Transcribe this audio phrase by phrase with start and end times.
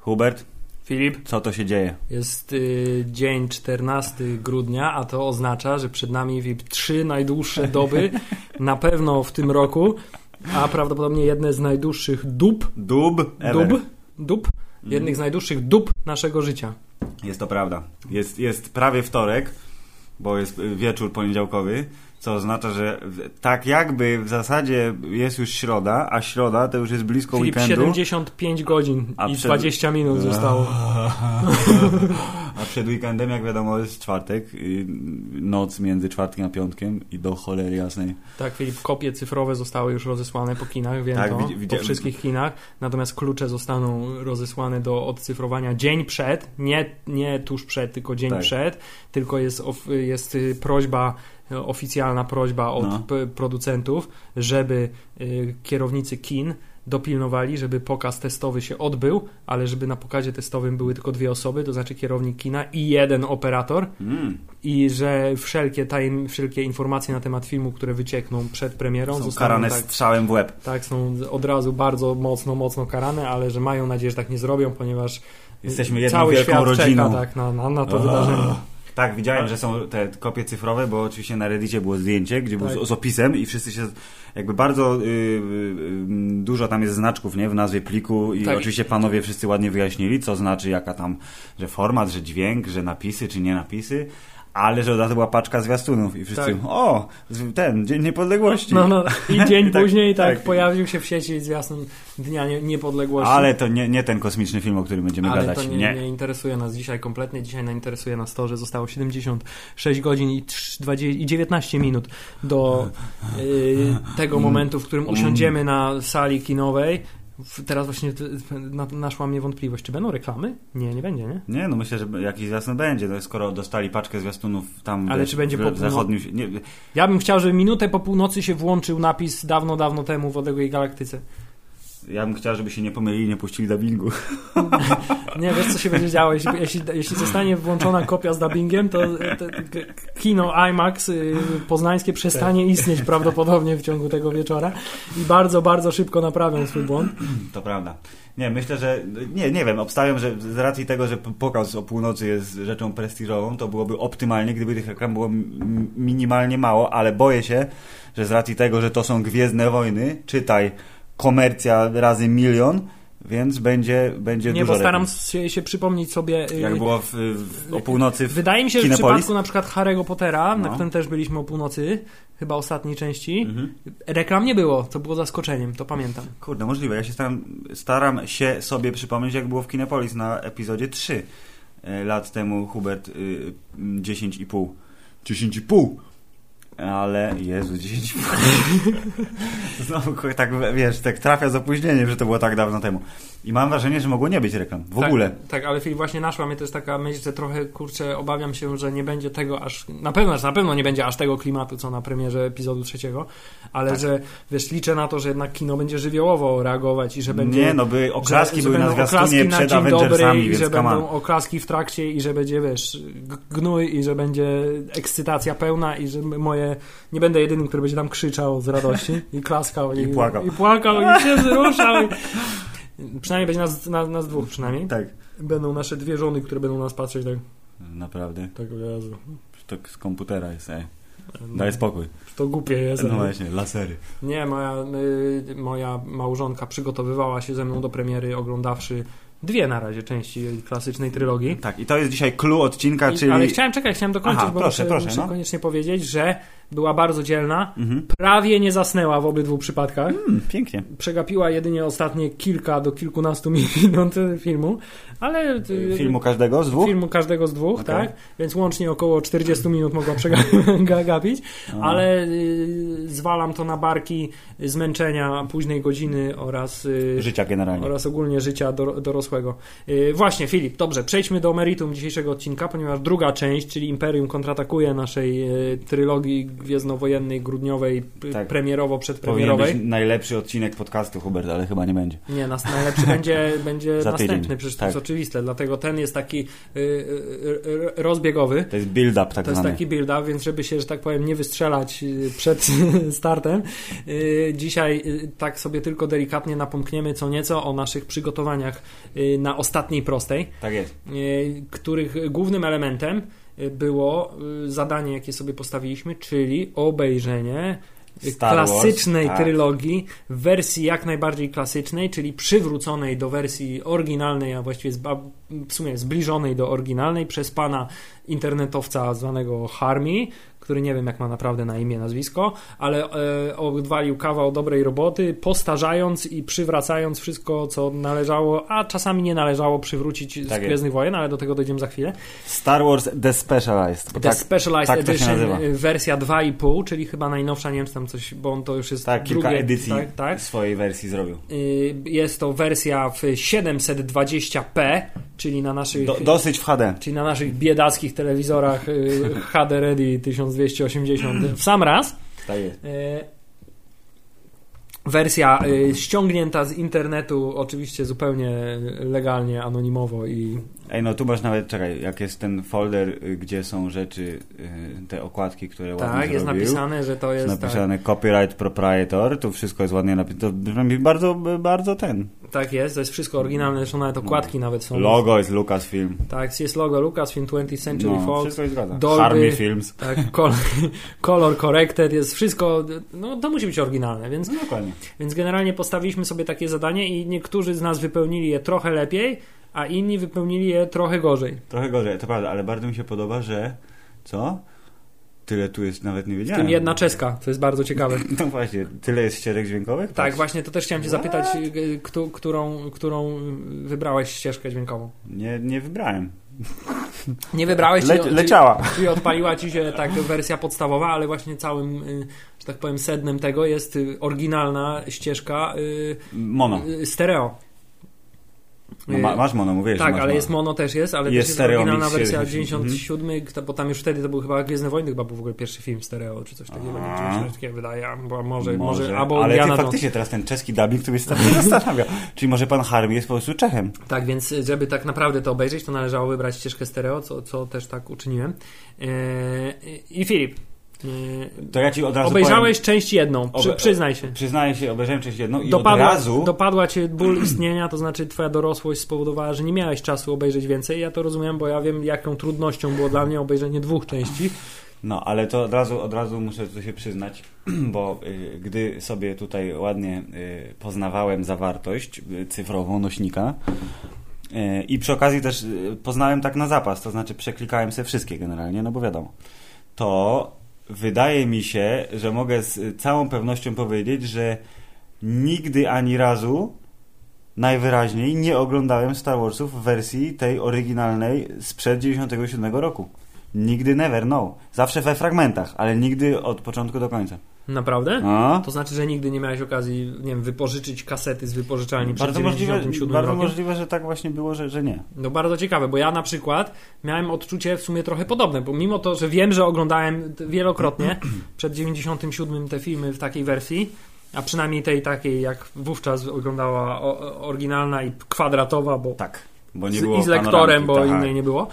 [0.00, 0.44] Hubert,
[0.84, 1.94] Filip, co to się dzieje?
[2.10, 8.10] jest y, dzień 14 grudnia, a to oznacza, że przed nami VIP trzy najdłuższe doby,
[8.60, 9.94] na pewno w tym roku,
[10.54, 13.20] a prawdopodobnie jedne z najdłuższych dób, Dub?
[13.40, 13.68] Ever.
[13.68, 13.82] dób,
[14.18, 14.48] dób,
[14.82, 16.74] jednych z najdłuższych dób naszego życia.
[17.24, 17.82] Jest to prawda.
[18.10, 19.50] Jest, jest prawie wtorek,
[20.20, 21.84] bo jest wieczór poniedziałkowy,
[22.26, 23.00] co oznacza, że
[23.40, 27.74] tak jakby w zasadzie jest już środa, a środa to już jest blisko Filip, weekendu.
[27.74, 30.66] 75 godzin i przed- 20 minut zostało.
[32.62, 34.46] A przed weekendem, jak wiadomo, jest czwartek,
[35.32, 38.14] noc między czwartkiem a piątkiem i do cholery jasnej.
[38.38, 42.20] Tak, Filip, kopie cyfrowe zostały już rozesłane po kinach, wiem Tak, to, widzi- po wszystkich
[42.20, 48.30] kinach, natomiast klucze zostaną rozesłane do odcyfrowania dzień przed, nie, nie tuż przed, tylko dzień
[48.30, 48.40] Tak.
[48.40, 48.78] przed,
[49.12, 51.14] tylko jest, jest y, prośba,
[51.50, 53.02] oficjalna prośba od No.
[53.34, 54.88] producentów, żeby
[55.20, 56.54] y, kierownicy kin
[56.88, 61.64] dopilnowali, żeby pokaz testowy się odbył, ale żeby na pokazie testowym były tylko dwie osoby,
[61.64, 67.20] to znaczy kierownik kina i jeden operator, Mm, i że wszelkie, tajem, wszelkie informacje na
[67.20, 70.60] temat filmu, które wyciekną przed premierą, są zostaną karane tak, strzałem w łeb.
[70.62, 74.38] tak, są od razu bardzo mocno, mocno karane, ale że mają nadzieję, że tak nie
[74.38, 75.20] zrobią, ponieważ
[75.62, 77.04] Jesteśmy jedną cały wielką świat rodziną.
[77.10, 77.98] czeka tak, na, na, na to O.
[78.00, 78.54] wydarzenie.
[78.96, 82.68] Tak, widziałem, że są te kopie cyfrowe, bo oczywiście na Reddicie było zdjęcie, gdzie był
[82.68, 82.78] Tak.
[82.78, 83.86] z, z opisem i wszyscy się
[84.34, 85.42] jakby bardzo y, y, y,
[86.42, 88.56] dużo tam jest znaczków, nie, w nazwie pliku i Tak.
[88.56, 91.16] oczywiście panowie wszyscy ładnie wyjaśnili, co znaczy jaka tam,
[91.58, 94.06] że format, że dźwięk, że napisy czy nie napisy,
[94.56, 96.54] ale że od razu była paczka zwiastunów i wszyscy, Tak.
[96.68, 97.08] o,
[97.54, 98.74] ten, Dzień Niepodległości.
[98.74, 100.44] No, no, I dzień Tak, później tak, tak.
[100.44, 101.86] pojawił się w sieci zwiastun
[102.18, 103.32] Dnia Nie- Niepodległości.
[103.32, 105.64] Ale to nie, nie ten kosmiczny film, o którym będziemy Ale gadać.
[105.66, 107.42] to nie, nie interesuje nas dzisiaj kompletnie.
[107.42, 112.08] Dzisiaj nas interesuje nas to, że zostało 76 godzin i, trz- 20, i 19 minut
[112.42, 112.88] do
[113.38, 117.02] y, tego momentu, w którym usiądziemy na sali kinowej.
[117.66, 118.12] Teraz właśnie
[118.92, 120.56] naszła mnie wątpliwość, czy będą reklamy?
[120.74, 121.40] Nie, nie będzie, nie?
[121.48, 125.30] Nie, no myślę, że jakiś zwiastun będzie, no, skoro dostali paczkę zwiastunów tam Ale wiesz,
[125.30, 126.20] czy będzie w, po w północ- zachodnim...
[126.32, 126.48] Nie,
[126.94, 130.70] Ja bym chciał, żeby minutę po północy się włączył napis dawno, dawno temu w odległej
[130.70, 131.20] galaktyce.
[132.08, 134.10] Ja bym chciał, żeby się nie pomylili i nie puścili dubbingu.
[135.40, 138.98] Nie, wiesz co się będzie działo, jeśli, jeśli, jeśli zostanie włączona kopia z dubbingiem, to,
[139.38, 139.44] to
[140.18, 141.34] kino IMAX y,
[141.68, 144.72] poznańskie przestanie istnieć prawdopodobnie w ciągu tego wieczora
[145.16, 147.12] i bardzo, bardzo szybko naprawią swój błąd.
[147.52, 147.94] To prawda.
[148.38, 149.00] Nie, myślę, że.
[149.34, 153.56] Nie, nie wiem, obstawiam, że z racji tego, że pokaz o północy jest rzeczą prestiżową,
[153.56, 155.30] to byłoby optymalnie, gdyby tych reklam było
[155.96, 157.66] minimalnie mało, ale boję się,
[158.16, 160.70] że z racji tego, że to są Gwiezdne Wojny, czytaj
[161.16, 162.80] komercja razy milion,
[163.24, 166.46] więc będzie, będzie Nie, dużo bo staram się, się przypomnieć sobie...
[166.52, 169.42] y, Jak było w, w, o północy w Wydaje mi się, że w przypadku na
[169.42, 170.70] przykład Harry'ego Pottera, na No.
[170.74, 172.04] którym też byliśmy o północy,
[172.38, 173.74] chyba ostatniej części, Mhm.
[174.06, 176.24] reklam nie było, co było zaskoczeniem, to pamiętam.
[176.40, 176.96] Kurde, możliwe.
[176.96, 177.44] Ja się staram,
[177.74, 181.22] staram się sobie przypomnieć, jak było w Kinepolis na epizodzie 3
[181.82, 183.12] e, lat temu, Hubert, y,
[183.78, 184.68] mm, 10,5.
[185.24, 185.88] 10,5!
[186.78, 188.92] Ale, Jezu, 10,5.
[189.86, 193.00] Znowu, tak, wiesz, tak trafia z opóźnieniem, że to było tak dawno temu.
[193.44, 194.84] I mam wrażenie, że mogło nie być reklam.
[194.90, 195.30] W tak, ogóle.
[195.48, 198.92] Tak, ale Filip, właśnie naszła mnie też taka myśl, że trochę, kurczę, obawiam się, że
[198.92, 201.90] nie będzie tego aż, na pewno, że na pewno nie będzie aż tego klimatu, co
[201.90, 203.26] na premierze epizodu trzeciego,
[203.72, 204.00] ale Tak.
[204.00, 204.20] że,
[204.50, 207.60] wiesz, liczę na to, że jednak kino będzie żywiołowo reagować i że będzie...
[207.60, 210.40] nie, no by oklaski że, że były na będą oklaski zwiastunie na przed dobry Avengersami,
[210.40, 210.72] i więc że on.
[210.72, 212.98] będą oklaski w trakcie i że będzie, wiesz,
[213.50, 214.64] gnój i że będzie
[214.98, 216.65] ekscytacja pełna i że moje...
[217.12, 220.46] Nie będę jedynym, który będzie tam krzyczał z radości i klaskał I płakał.
[220.46, 222.04] I płakał i się wzruszał.
[222.04, 222.08] I...
[223.20, 224.86] Przynajmniej będzie nas, nas, nas dwóch przynajmniej.
[224.86, 225.06] Tak.
[225.40, 227.38] Będą nasze dwie żony, które będą nas patrzeć tak,
[227.94, 228.48] Naprawdę.
[228.54, 229.16] tak Jezu.
[229.66, 230.86] To z komputera jest, ej.
[231.56, 232.08] Daj spokój.
[232.36, 233.02] To głupie jest.
[233.02, 233.96] No właśnie, lasery.
[234.22, 234.74] Nie, moja,
[235.50, 239.04] y, moja małżonka przygotowywała się ze mną do premiery, oglądawszy
[239.42, 241.56] dwie na razie części klasycznej trylogii.
[241.56, 243.32] Tak, i to jest dzisiaj clue odcinka, I, czyli...
[243.32, 245.28] Ale chciałem, czekaj, chciałem dokończyć, Aha, bo proszę, muszę, proszę, muszę no.
[245.28, 246.36] koniecznie powiedzieć, że
[246.72, 248.06] była bardzo dzielna, Mhm.
[248.18, 250.12] prawie nie zasnęła w obydwu przypadkach.
[250.28, 250.82] Mm, pięknie.
[250.98, 253.50] Przegapiła jedynie ostatnie kilka do kilkunastu
[253.82, 254.78] minut filmu,
[255.20, 255.56] ale...
[255.70, 256.86] y, Filmu każdego z dwóch?
[256.86, 257.94] filmu każdego z dwóch, Okej.
[257.96, 258.12] tak?
[258.38, 261.42] Więc łącznie około 40 minut mogła przegapić,
[261.80, 261.82] A.
[261.82, 264.28] ale y, zwalam to na barki
[264.60, 267.86] zmęczenia późnej godziny oraz, y, Życia generalnie.
[267.86, 269.54] oraz ogólnie życia dor, dorosłego.
[270.14, 275.44] Właśnie, Filip, dobrze, przejdźmy do meritum dzisiejszego odcinka, ponieważ druga część, czyli Imperium kontratakuje naszej
[275.86, 278.32] trylogii gwiezdnowojennej, grudniowej, Tak.
[278.32, 278.48] tak.
[278.48, 279.74] premierowo, Powinien przedpremierowej.
[279.74, 282.18] być najlepszy odcinek podcastu, Hubert, ale chyba nie będzie.
[282.28, 284.56] Nie, nas, najlepszy będzie, będzie Za następny, tydzień.
[284.56, 284.86] przecież to Tak.
[284.88, 288.64] jest oczywiste, dlatego ten jest taki yy, yy, rozbiegowy.
[288.70, 291.34] To jest build-up tak To jest taki build-up, więc żeby się, że tak powiem, nie
[291.36, 292.66] wystrzelać y, przed
[293.10, 293.62] startem,
[294.08, 298.82] y, dzisiaj y, tak sobie tylko delikatnie napomkniemy co nieco o naszych przygotowaniach
[299.16, 300.94] y, na ostatniej prostej, Tak jest.
[301.12, 303.22] y, których głównym elementem y,
[303.70, 307.78] było y, zadanie, jakie sobie postawiliśmy, czyli obejrzenie
[308.24, 309.36] y, Star Wars, klasycznej tak.
[309.36, 314.94] trylogii w wersji jak najbardziej klasycznej, czyli przywróconej do wersji oryginalnej, a właściwie
[315.68, 317.88] w sumie zbliżonej do oryginalnej przez pana
[318.28, 320.30] internetowca zwanego Harmi,
[320.66, 323.04] który nie wiem jak ma naprawdę na imię, nazwisko, ale
[323.48, 329.78] e, odwalił kawał dobrej roboty, postarzając i przywracając wszystko, co należało, a czasami nie należało
[329.78, 330.64] przywrócić z Tak jest.
[330.66, 332.12] Gwiezdnych Wojen, ale do tego dojdziemy za chwilę.
[332.44, 334.12] Star Wars The Specialized.
[334.12, 338.34] The tak, Specialized tak Edition, y, wersja 2,5, czyli chyba najnowsza, nie wiem tam coś,
[338.34, 340.40] bo on to już jest tak, kilka drugie, edycji Tak, tak.
[340.40, 341.36] swojej wersji zrobił.
[341.50, 345.02] Y, Jest to wersja w 720p,
[345.36, 346.94] czyli na naszych, Do, dosyć w HD.
[347.00, 350.18] czyli na naszych biedackich telewizorach y, HD Ready
[350.56, 352.16] 1280 w sam raz.
[352.46, 352.84] Tak jest.
[352.84, 353.36] Y,
[355.06, 358.50] Wersja y, ściągnięta z internetu, oczywiście zupełnie
[359.00, 360.58] legalnie, anonimowo i
[360.90, 364.38] Ej, no tu masz nawet, czekaj, jak jest ten folder, y, gdzie są rzeczy,
[365.02, 366.62] y, te okładki, które ładnie tak, jest zrobił.
[366.62, 370.40] napisane, że to jest Jest tak, napisane copyright proprietor, tu wszystko jest ładnie napisane.
[370.40, 372.28] To brzmi bardzo, bardzo ten.
[372.50, 374.98] tak jest, to jest wszystko oryginalne, zresztą nawet okładki nawet są.
[375.00, 376.16] Logo jest Lucasfilm.
[376.28, 378.42] Tak, jest logo Lucasfilm 20th Century No, Fox.
[378.44, 378.94] wszystko się zgadza.
[378.94, 379.52] Dolby.
[379.52, 379.94] Films.
[379.96, 380.54] Tak, kolor,
[381.20, 382.84] color corrected, jest wszystko,
[383.14, 384.92] no to musi być oryginalne, więc, No dokładnie.
[385.20, 389.38] więc generalnie postawiliśmy sobie takie zadanie i niektórzy z nas wypełnili je trochę lepiej,
[389.76, 391.56] a inni wypełnili je trochę gorzej.
[391.68, 393.76] Trochę gorzej, to prawda, ale bardzo mi się podoba, że
[394.24, 394.58] co?
[395.46, 396.62] Tyle tu jest, nawet nie W wiedziałem.
[396.62, 398.16] tym jedna czeska, co jest bardzo ciekawe.
[398.40, 400.12] No właśnie, tyle jest ścieżek dźwiękowych?
[400.12, 401.22] Tak, właśnie to też chciałem Cię What?
[401.22, 401.46] zapytać,
[402.02, 403.38] któ- którą, którą
[403.84, 405.10] wybrałeś ścieżkę dźwiękową.
[405.26, 406.30] Nie, nie wybrałem.
[407.54, 408.82] Nie wybrałeś, Le, czyli- leciała.
[408.96, 412.26] Czyli odpaliła ci się tak wersja podstawowa, ale właśnie całym, y,
[412.58, 416.80] że tak powiem, sednem tego jest y, oryginalna ścieżka y, Mono.
[417.04, 417.58] stereo.
[419.08, 420.34] No, ma, masz mono, mówiłeś, tak, ale mono.
[420.34, 422.88] jest mono też jest, ale Jest też jest stereo oryginalna mix wersja 77.
[422.88, 425.82] 97, bo tam już wtedy to był chyba Gwiezdne Wojny, chyba był w ogóle pierwszy
[425.82, 429.76] film stereo, czy coś takiego, nie coś takiego wydaje, bo może, może, albo ale ty
[429.76, 432.04] faktycznie teraz ten czeski dubbing mnie strasznie zastanawia.
[432.34, 433.92] Czyli może pan Harvey jest po prostu Czechem.
[434.08, 437.86] Tak, więc żeby tak naprawdę to obejrzeć, to należało wybrać ścieżkę stereo, co, co też
[437.86, 438.52] tak uczyniłem.
[439.00, 439.06] Eee,
[440.10, 440.56] I Filip,
[441.72, 444.20] To ja ci od razu obejrzałeś część jedną, przy, przyznaj się.
[444.20, 446.42] powiem, przyznaję się, obejrzałem część jedną i Dopadła, od razu...
[446.44, 451.00] dopadła cię ból istnienia, to znaczy twoja dorosłość spowodowała, że nie miałeś czasu obejrzeć więcej.
[451.00, 454.50] Ja to rozumiem, bo ja wiem, jaką trudnością było dla mnie obejrzenie dwóch części.
[455.02, 457.42] No, ale to od razu, od razu muszę tu się przyznać,
[457.94, 460.22] bo y, gdy sobie tutaj ładnie
[460.70, 463.54] y, poznawałem zawartość y, cyfrową nośnika
[464.52, 468.38] y, i przy okazji też y, poznałem tak na zapas, to znaczy przeklikałem sobie wszystkie
[468.38, 469.32] generalnie, no bo wiadomo,
[469.96, 470.55] to
[470.88, 474.56] wydaje mi się, że mogę z całą pewnością powiedzieć, że
[475.22, 476.76] nigdy ani razu
[477.56, 483.08] najwyraźniej nie oglądałem Star Warsów w wersji tej oryginalnej sprzed 97 roku.
[483.54, 484.54] Nigdy never, no.
[484.72, 487.38] Zawsze we fragmentach, ale nigdy od początku do końca.
[487.68, 488.22] Naprawdę?
[488.24, 488.62] A?
[488.64, 492.40] To znaczy, że nigdy nie miałeś okazji, nie wiem, wypożyczyć kasety z wypożyczalni przed Bardzo
[492.40, 493.46] możliwe, 97 bardzo rokiem?
[493.46, 495.02] możliwe, że tak właśnie było, że, że nie.
[495.16, 496.72] No bardzo ciekawe, bo ja na przykład
[497.04, 501.20] miałem odczucie w sumie trochę podobne, bo mimo to, że wiem, że oglądałem wielokrotnie
[501.56, 503.92] przed 97 te filmy w takiej wersji,
[504.34, 507.00] a przynajmniej tej takiej, jak wówczas oglądała
[507.40, 509.42] oryginalna i kwadratowa, bo Tak.
[509.74, 511.08] Bo nie z, było i z lektorem, bo tak.
[511.08, 511.68] innej nie było,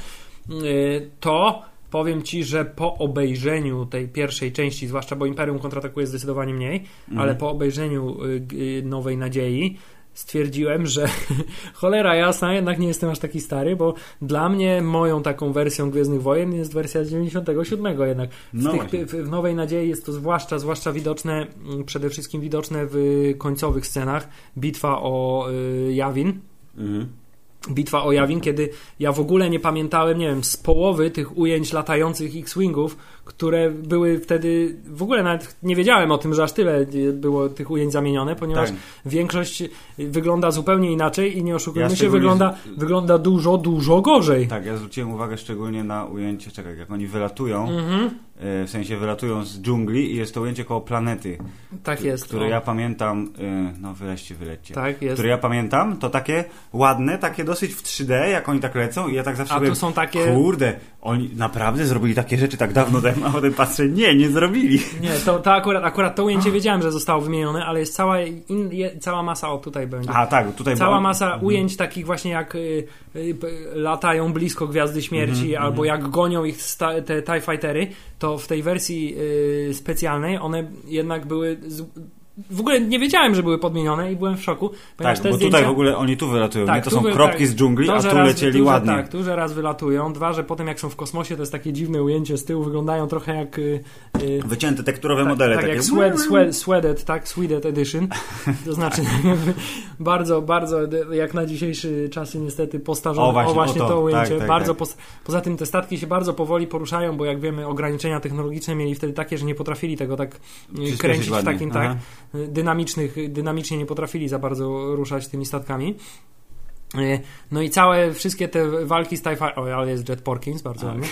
[0.50, 1.62] yy, to
[1.94, 7.20] powiem Ci, że po obejrzeniu tej pierwszej części, zwłaszcza bo Imperium kontratakuje zdecydowanie mniej, Mhm.
[7.20, 9.78] ale po obejrzeniu y, y, Nowej Nadziei
[10.14, 11.08] stwierdziłem, że
[11.80, 16.22] cholera jasna, jednak nie jestem aż taki stary, bo dla mnie moją taką wersją Gwiezdnych
[16.22, 18.30] Wojen jest wersja z 97 jednak.
[18.32, 22.86] W, No tych, w Nowej Nadziei jest to zwłaszcza, zwłaszcza widoczne, mm, przede wszystkim widoczne
[22.90, 22.98] w
[23.38, 24.30] końcowych scenach.
[24.58, 26.40] Bitwa o y, Jawin,
[26.78, 27.23] Mhm.
[27.70, 31.74] Bitwa o Jawin, kiedy ja w ogóle nie pamiętałem, nie wiem, z połowy tych ujęć
[31.74, 36.86] latających X-Wingów, które były wtedy, w ogóle nawet nie wiedziałem o tym, że aż tyle
[37.14, 38.80] było tych ujęć zamienione, ponieważ Tak.
[39.06, 39.64] większość
[39.98, 44.48] wygląda zupełnie inaczej i nie oszukujmy Ja się, wygląda, wygląda dużo, dużo gorzej.
[44.48, 48.10] Tak, ja zwróciłem uwagę szczególnie na ujęcie, czekaj, jak oni wylatują Mhm.
[48.66, 51.38] w sensie wylatują z dżungli i jest to ujęcie koło planety.
[51.84, 52.26] Tak jest.
[52.26, 52.50] Które o.
[52.50, 53.30] ja pamiętam,
[53.74, 54.74] y, no wylećcie, wylećcie.
[54.74, 55.14] Tak jest.
[55.14, 59.16] Które ja pamiętam, to takie ładne, takie dosyć w 3D, jak oni tak lecą i
[59.16, 60.26] ja tak zawsze A tu są takie...
[60.34, 64.80] kurde, oni naprawdę zrobili takie rzeczy tak dawno temu, a potem patrzę, nie, nie zrobili.
[65.02, 68.70] Nie, to, to akurat, akurat to ujęcie wiedziałem, że zostało wymienione, ale jest cała, in,
[68.72, 70.10] je, cała masa, o tutaj będzie.
[70.12, 71.44] A tak, tutaj Cała było- masa Mhm.
[71.46, 73.36] ujęć takich właśnie jak y, y,
[73.74, 77.88] latają blisko Gwiazdy Śmierci Mhm, albo jak gonią ich sta, te TIE Fightery,
[78.20, 79.16] to w tej wersji
[79.70, 81.58] y, specjalnej one jednak były...
[81.68, 81.84] Z,
[82.38, 85.58] w ogóle nie wiedziałem, że były podmienione i byłem w szoku, ponieważ Tak, bo zdjęcia...
[85.58, 86.82] tutaj w ogóle oni tu wylatują, nie?
[86.82, 88.94] To są wy- kropki tak, z dżungli, to, a tu lecieli tu, ładnie.
[88.94, 91.74] Tak, tu, że raz wylatują, dwa, że potem jak są w kosmosie, to jest takie
[91.74, 93.60] dziwne ujęcie z tyłu, wyglądają trochę jak...
[93.60, 93.84] Y,
[94.24, 95.76] y, Wycięte tekturowe tak, modele tak takie.
[95.76, 97.28] jak sweat, Sweated, tak?
[97.28, 98.08] Sweated Edition.
[98.66, 99.02] To znaczy
[100.00, 100.80] bardzo, bardzo
[101.12, 103.28] jak na dzisiejsze czasy niestety postarzone.
[103.28, 104.30] O, właśnie, właśnie o to, to, ujęcie.
[104.30, 104.80] tak, tak, bardzo tak.
[104.80, 108.96] Pos, poza tym te statki się bardzo powoli poruszają, bo jak wiemy ograniczenia technologiczne mieli
[108.96, 110.40] wtedy takie, że nie potrafili tego tak
[110.94, 111.80] y, kręcić w takim Aha.
[111.80, 111.98] tak
[112.34, 115.96] dynamicznych, dynamicznie nie potrafili za bardzo ruszać tymi statkami.
[116.98, 117.20] Y,
[117.52, 120.82] No i całe, wszystkie te walki z TIE Fighter, o, ale jest Jet Porkins, bardzo
[120.88, 120.92] Tak.
[120.96, 121.08] ładnie,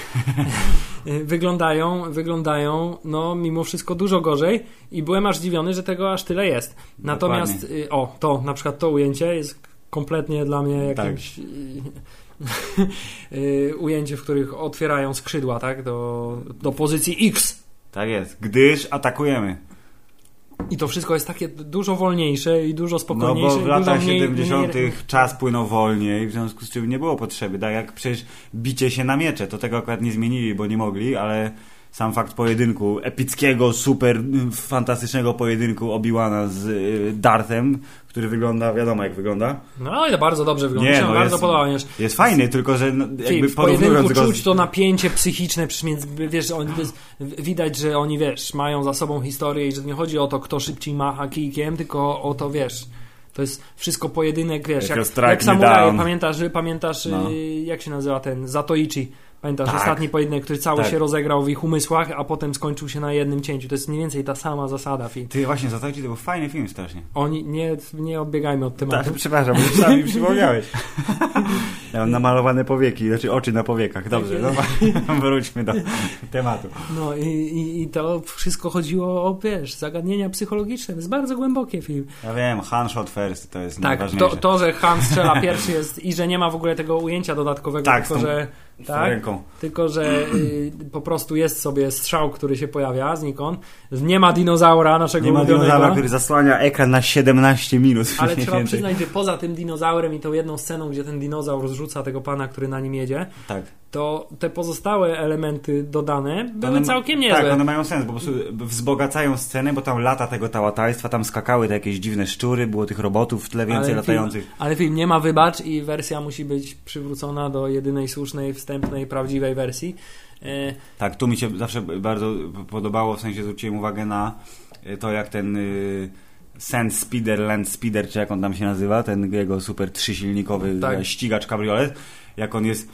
[1.07, 6.23] Y, wyglądają, wyglądają, no mimo wszystko dużo gorzej i byłem aż zdziwiony, że tego aż
[6.23, 6.75] tyle jest.
[6.99, 9.59] Natomiast, y, o, to, na przykład to ujęcie jest
[9.89, 11.05] kompletnie dla mnie Tak.
[11.05, 11.39] jakimś
[13.31, 17.63] y, ujęcie, w których otwierają skrzydła, tak, do, do pozycji X.
[17.91, 19.57] Tak jest, gdyż atakujemy.
[20.69, 23.55] I to wszystko jest takie dużo wolniejsze i dużo No spokojniejsze.
[23.57, 24.73] bo w latach dużo mniej, 70.
[24.75, 27.59] mniej, czas płynął wolniej, w związku z czym nie było potrzeby.
[27.59, 28.25] Tak jak przecież
[28.55, 31.51] bicie się na miecze, to tego akurat nie zmienili, bo nie mogli, ale
[31.91, 37.79] sam fakt pojedynku, epickiego, super fantastycznego pojedynku Obi-Wana z y, Darthem,
[38.11, 39.59] który wygląda, wiadomo jak wygląda.
[39.79, 40.91] No to bardzo dobrze wygląda.
[40.91, 41.65] Nie, no bardzo jest- podoba.
[41.65, 45.97] Wiesz, Jest fajny, tylko że no, jakby w pojedynku go czuć to napięcie psychiczne, przecież
[46.15, 46.89] wiesz, wiesz,
[47.19, 50.59] widać, że oni, wiesz, mają za sobą historię i że nie chodzi o to, kto
[50.59, 52.85] szybciej macha kijkiem, tylko o to, wiesz,
[53.33, 55.97] to jest wszystko pojedynek, wiesz, jak, jak samuraje, down.
[55.97, 57.31] pamiętasz, pamiętasz No.
[57.31, 59.11] y, jak się nazywa ten, Zatoichi,
[59.41, 59.75] pamiętasz, Tak.
[59.77, 60.91] ostatni pojedynek, który cały Tak.
[60.91, 64.00] się rozegrał w ich umysłach, a potem skończył się na jednym cięciu, to jest mniej
[64.01, 65.27] więcej ta sama zasada film.
[65.27, 67.01] Ty właśnie, Zatajci to był fajny film strasznie.
[67.15, 69.03] Oni, nie, nie odbiegajmy od tematu.
[69.03, 70.65] Tak, przepraszam, bo już sam mi przypomniałeś.
[71.93, 74.10] Ja mam namalowane powieki, znaczy oczy na powiekach.
[74.10, 74.51] Dobrze, no,
[75.21, 75.74] wróćmy do
[76.31, 76.67] tematu.
[76.95, 80.93] No i, i, i to wszystko chodziło o, wiesz, zagadnienia psychologiczne.
[80.93, 82.05] To jest bardzo głębokie film.
[82.24, 84.29] Ja wiem, Han shot first to jest Tak, najważniejsze.
[84.29, 87.36] to, to, że Han strzela pierwszy jest i że nie ma w ogóle tego ujęcia
[87.36, 88.48] dodatkowego, Tak, tylko, tą- że,
[88.88, 89.41] tak, ręką.
[89.61, 93.59] tylko że y, po prostu jest sobie strzał, który się pojawia znikąd.
[93.91, 98.07] Nie ma dinozaura naszego Nie ma dinozaura, który zasłania ekran na 17 minut.
[98.17, 98.65] Ale trzeba więcej.
[98.65, 102.47] przyznać, że poza tym dinozaurem i tą jedną sceną, gdzie ten dinozaur zrzuca tego pana,
[102.47, 103.63] który na nim jedzie, Tak.
[103.91, 107.41] to te pozostałe elementy dodane były one- całkiem niezłe.
[107.43, 111.25] Tak, one mają sens, bo po prostu wzbogacają scenę, bo tam lata tego tałataństwa, tam
[111.25, 114.43] skakały te jakieś dziwne szczury, było tych robotów w tle więcej Ale latających.
[114.43, 118.70] Film, ale film nie ma wybacz i wersja musi być przywrócona do jedynej słusznej, wstępnej,
[119.09, 119.95] prawdziwej wersji.
[120.41, 122.33] E, Tak, tu mi się zawsze bardzo
[122.69, 124.39] podobało, w sensie zwróciłem uwagę na
[124.99, 126.09] to, jak ten y,
[126.57, 130.99] Sand Speeder, Land Speeder, czy jak on tam się nazywa, ten jego super trzysilnikowy Tak.
[130.99, 131.93] e, ścigacz kabriolet,
[132.37, 132.89] jak on jest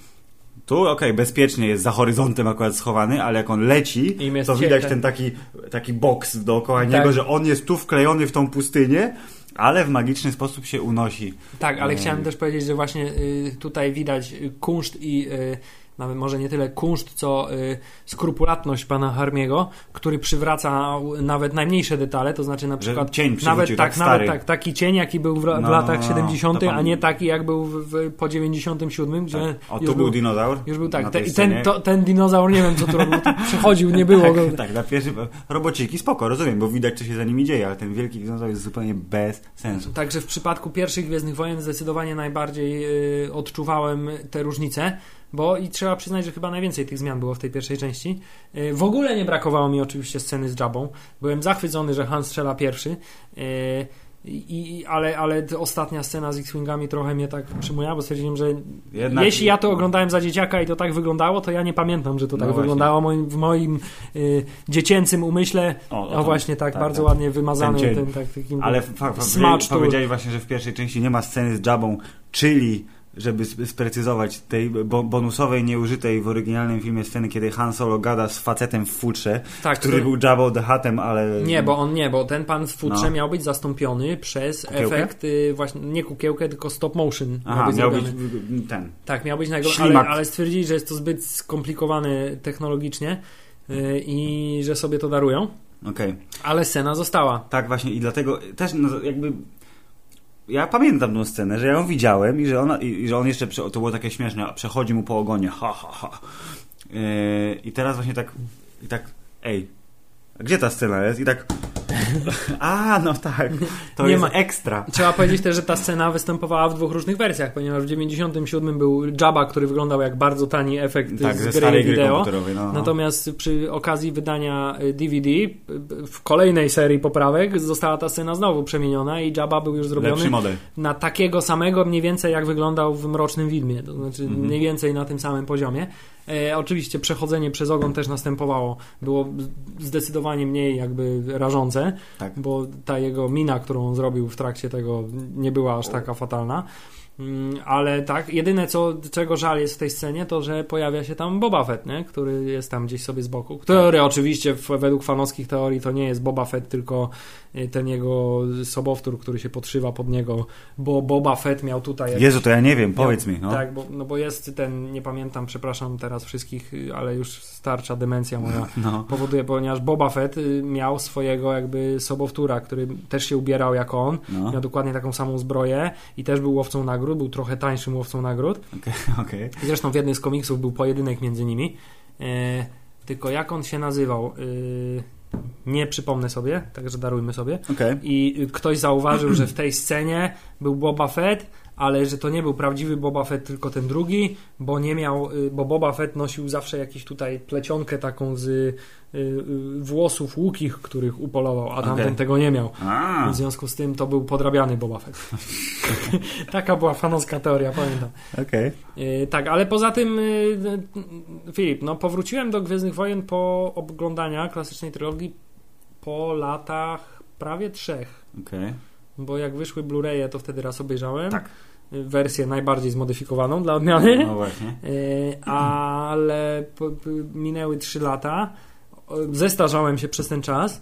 [0.66, 4.90] tu, okej, bezpiecznie jest za horyzontem akurat schowany, ale jak on leci, to widać ten-
[4.90, 5.32] ten taki,
[5.72, 6.92] taki boks dookoła Tak.
[6.94, 9.16] niego, że on jest tu wklejony w tą pustynię,
[9.58, 11.34] ale w magiczny sposób się unosi.
[11.60, 15.58] tak, ale E, chciałem też powiedzieć, że właśnie y, tutaj widać y, kunszt i y,
[15.98, 22.34] nawet może nie tyle kunszt, co y, skrupulatność pana Harmiego, który przywraca nawet najmniejsze detale,
[22.34, 25.42] to znaczy na przykład cień nawet tak, tak nawet tak, taki cień, jaki był w,
[25.42, 26.08] w No, no, latach no, no.
[26.08, 29.56] 70., To pan- a nie taki, jak był w, w, po 97, gdzie Tak.
[29.70, 30.58] O, już tu był dinozaur.
[30.66, 31.10] Już był tak.
[31.10, 34.46] Te, I ten, to, ten dinozaur, nie wiem co tu robił, przechodził, nie było go.
[34.46, 35.14] Tak, tak, na pierwszy
[35.50, 38.62] robociki spoko, rozumiem, bo widać co się za nimi dzieje, ale ten wielki dinozaur jest
[38.62, 39.94] zupełnie bez sensu.
[39.94, 42.86] Także w przypadku pierwszych Gwiezdnych Wojen zdecydowanie najbardziej
[43.26, 44.98] y, odczuwałem te różnice,
[45.34, 48.20] bo i trzeba przyznać, że chyba najwięcej tych zmian było w tej pierwszej części.
[48.58, 50.88] Y, w ogóle nie brakowało mi oczywiście sceny z Jabą.
[51.22, 52.96] Byłem zachwycony, że Han strzela pierwszy.
[53.38, 53.88] Y,
[54.26, 58.46] i, ale, ale ta ostatnia scena z X-Wingami trochę mnie tak przymujała, bo stwierdziłem, że
[58.94, 62.20] Jednak- jeśli ja to oglądałem za dzieciaka i to tak wyglądało, to ja nie pamiętam,
[62.20, 62.62] że to No tak właśnie.
[62.62, 63.02] wyglądało.
[63.02, 63.80] Moim, w moim
[64.16, 67.08] y, dziecięcym umyśle, O, o, o, to- właśnie tak, tak, bardzo tak.
[67.10, 69.22] ładnie wymazany Ten ten, tak, takim Ale fa- fa-
[69.70, 69.76] tu.
[69.76, 71.98] powiedziałeś właśnie, że w pierwszej części nie ma sceny z Jabą,
[72.32, 72.86] czyli
[73.18, 78.30] żeby sp- sprecyzować tej bo- bonusowej, nieużytej w oryginalnym filmie sceny, kiedy Han Solo gada
[78.30, 81.42] z facetem w futrze, Tak, który był Jabba the Huttem, ale...
[81.44, 83.12] Nie, bo on nie, bo ten pan w futrze No.
[83.12, 84.96] miał być zastąpiony przez Kukiełkę?
[84.98, 87.40] efekt y, właśnie nie kukiełkę, tylko stop motion.
[87.46, 88.06] Aha, miał miał być
[88.70, 88.92] ten.
[89.06, 93.22] Tak, miał być najgorszy, ale, ale stwierdzili, że jest to zbyt skomplikowane technologicznie.
[93.70, 95.48] y, i że sobie to darują.
[95.86, 96.16] Okej.
[96.44, 97.40] Ale scena została.
[97.50, 99.32] Tak właśnie i dlatego też no, jakby
[100.48, 103.28] ja pamiętam tą scenę, że ja ją widziałem i że, ona, i, i że on
[103.28, 106.20] jeszcze, to było takie śmieszne, przechodzi mu po ogonie, ha, ha, ha.
[106.90, 108.32] Yy, I teraz właśnie tak,
[108.84, 109.04] i tak,
[109.44, 109.68] ej,
[110.40, 111.20] gdzie ta scena jest?
[111.20, 111.46] I tak,
[112.60, 113.52] a, no tak,
[113.96, 114.86] to Nie jest ma- ekstra.
[114.92, 119.04] Trzeba powiedzieć też, że ta scena występowała w dwóch różnych wersjach, ponieważ w 97 był
[119.22, 122.16] Jabba, który wyglądał jak bardzo tani efekt Tak, z gry wideo.
[122.16, 122.74] komputerowej, no.
[122.74, 125.50] Natomiast przy okazji wydania y, DVD y,
[126.08, 130.30] w kolejnej serii poprawek została ta scena znowu przemieniona i Jabba był już zrobiony
[130.78, 134.42] na takiego samego mniej więcej jak wyglądał w Mrocznym Widmie, to znaczy Mhm.
[134.42, 135.88] mniej więcej na tym samym poziomie.
[136.30, 139.28] E, oczywiście przechodzenie przez ogon też następowało, było
[139.80, 142.40] zdecydowanie mniej jakby rażące, Tak.
[142.40, 145.04] bo ta jego mina, którą on zrobił w trakcie tego
[145.36, 146.64] nie była aż taka fatalna.
[147.20, 151.16] Mm, Ale tak, jedyne co, czego żal jest w tej scenie, to że pojawia się
[151.16, 152.04] tam Boba Fett, nie?
[152.06, 153.60] który jest tam gdzieś sobie z boku.
[153.66, 157.10] Teoria oczywiście, w, według fanowskich teorii, to nie jest Boba Fett, tylko
[157.56, 160.46] y, ten jego sobowtór, który się podszywa pod niego,
[160.78, 162.10] bo Boba Fett miał tutaj...
[162.12, 163.38] jakiś- Jezu, to ja nie wiem, powiedz mi.
[163.42, 163.52] No.
[163.52, 167.96] Tak, bo, no bo jest ten, nie pamiętam, przepraszam teraz wszystkich, y, ale już starcza
[167.96, 169.04] demencja moja No.
[169.10, 174.18] powoduje, ponieważ Boba Fett y, miał swojego jakby sobowtóra, który też się ubierał jako on,
[174.30, 174.52] No.
[174.52, 178.60] miał dokładnie taką samą zbroję i też był łowcą nagród, był trochę tańszym łowcą nagród.
[179.22, 179.50] Okej.
[179.64, 181.78] I zresztą w jednym z komiksów był pojedynek między nimi.
[182.20, 182.66] E,
[183.06, 184.34] tylko jak on się nazywał?
[184.40, 185.04] Y,
[185.66, 187.60] nie przypomnę sobie, także darujmy sobie.
[187.72, 187.96] Okej.
[188.04, 192.54] I ktoś zauważył, że w tej scenie był Boba Fett, ale że to nie był
[192.54, 196.78] prawdziwy Boba Fett, tylko ten drugi, bo nie miał, y, bo Boba Fett nosił zawsze
[196.78, 198.76] jakiś tutaj plecionkę taką z y,
[199.16, 199.44] y,
[199.80, 202.16] włosów łukich, których upolował, a tamten Okej.
[202.16, 202.70] tego nie miał.
[202.82, 205.30] A, W związku z tym to był podrabiany Boba Fett.
[206.52, 208.10] Taka była fanowska teoria, pamiętam.
[208.42, 208.72] okej.
[208.98, 210.20] Yy, tak, ale poza tym,
[211.54, 215.34] Filip, no powróciłem do Gwiezdnych Wojen po oglądania klasycznej trylogii
[216.02, 218.26] po latach prawie trzech.
[218.48, 218.74] Okej.
[219.18, 221.32] Bo jak wyszły Blu-raye, to wtedy raz obejrzałem.
[221.32, 221.50] Tak.
[221.92, 224.26] Wersję najbardziej zmodyfikowaną dla odmiany.
[224.26, 224.74] No właśnie.
[224.84, 226.66] Yy, ale
[227.34, 228.54] minęły trzy lata.
[229.32, 230.82] Zestarzałem się przez ten czas.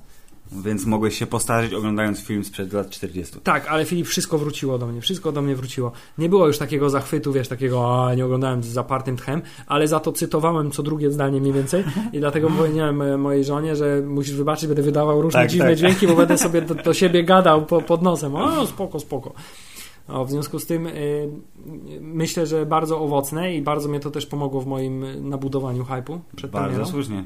[0.52, 3.40] Więc mogłeś się postarzyć oglądając film sprzed lat 40.
[3.44, 5.92] Tak, ale Filip, wszystko wróciło do mnie, wszystko do mnie wróciło.
[6.18, 10.00] Nie było już takiego zachwytu, wiesz, takiego, a nie oglądałem z zapartym tchem, ale za
[10.00, 11.84] to cytowałem co drugie zdanie mniej więcej
[12.14, 15.76] i dlatego powiedziałem e, mojej żonie, że musisz wybaczyć, będę wydawał różne Tak, dziwne tak.
[15.76, 18.36] dźwięki, bo będę sobie do, do siebie gadał po, pod nosem.
[18.36, 19.34] O, spoko, spoko.
[20.08, 21.30] O, w związku z tym y,
[22.02, 26.20] myślę, że bardzo owocne i bardzo mnie to też pomogło w moim y, nabudowaniu hypu
[26.36, 26.92] przed Bardzo premierą.
[26.92, 27.26] słusznie.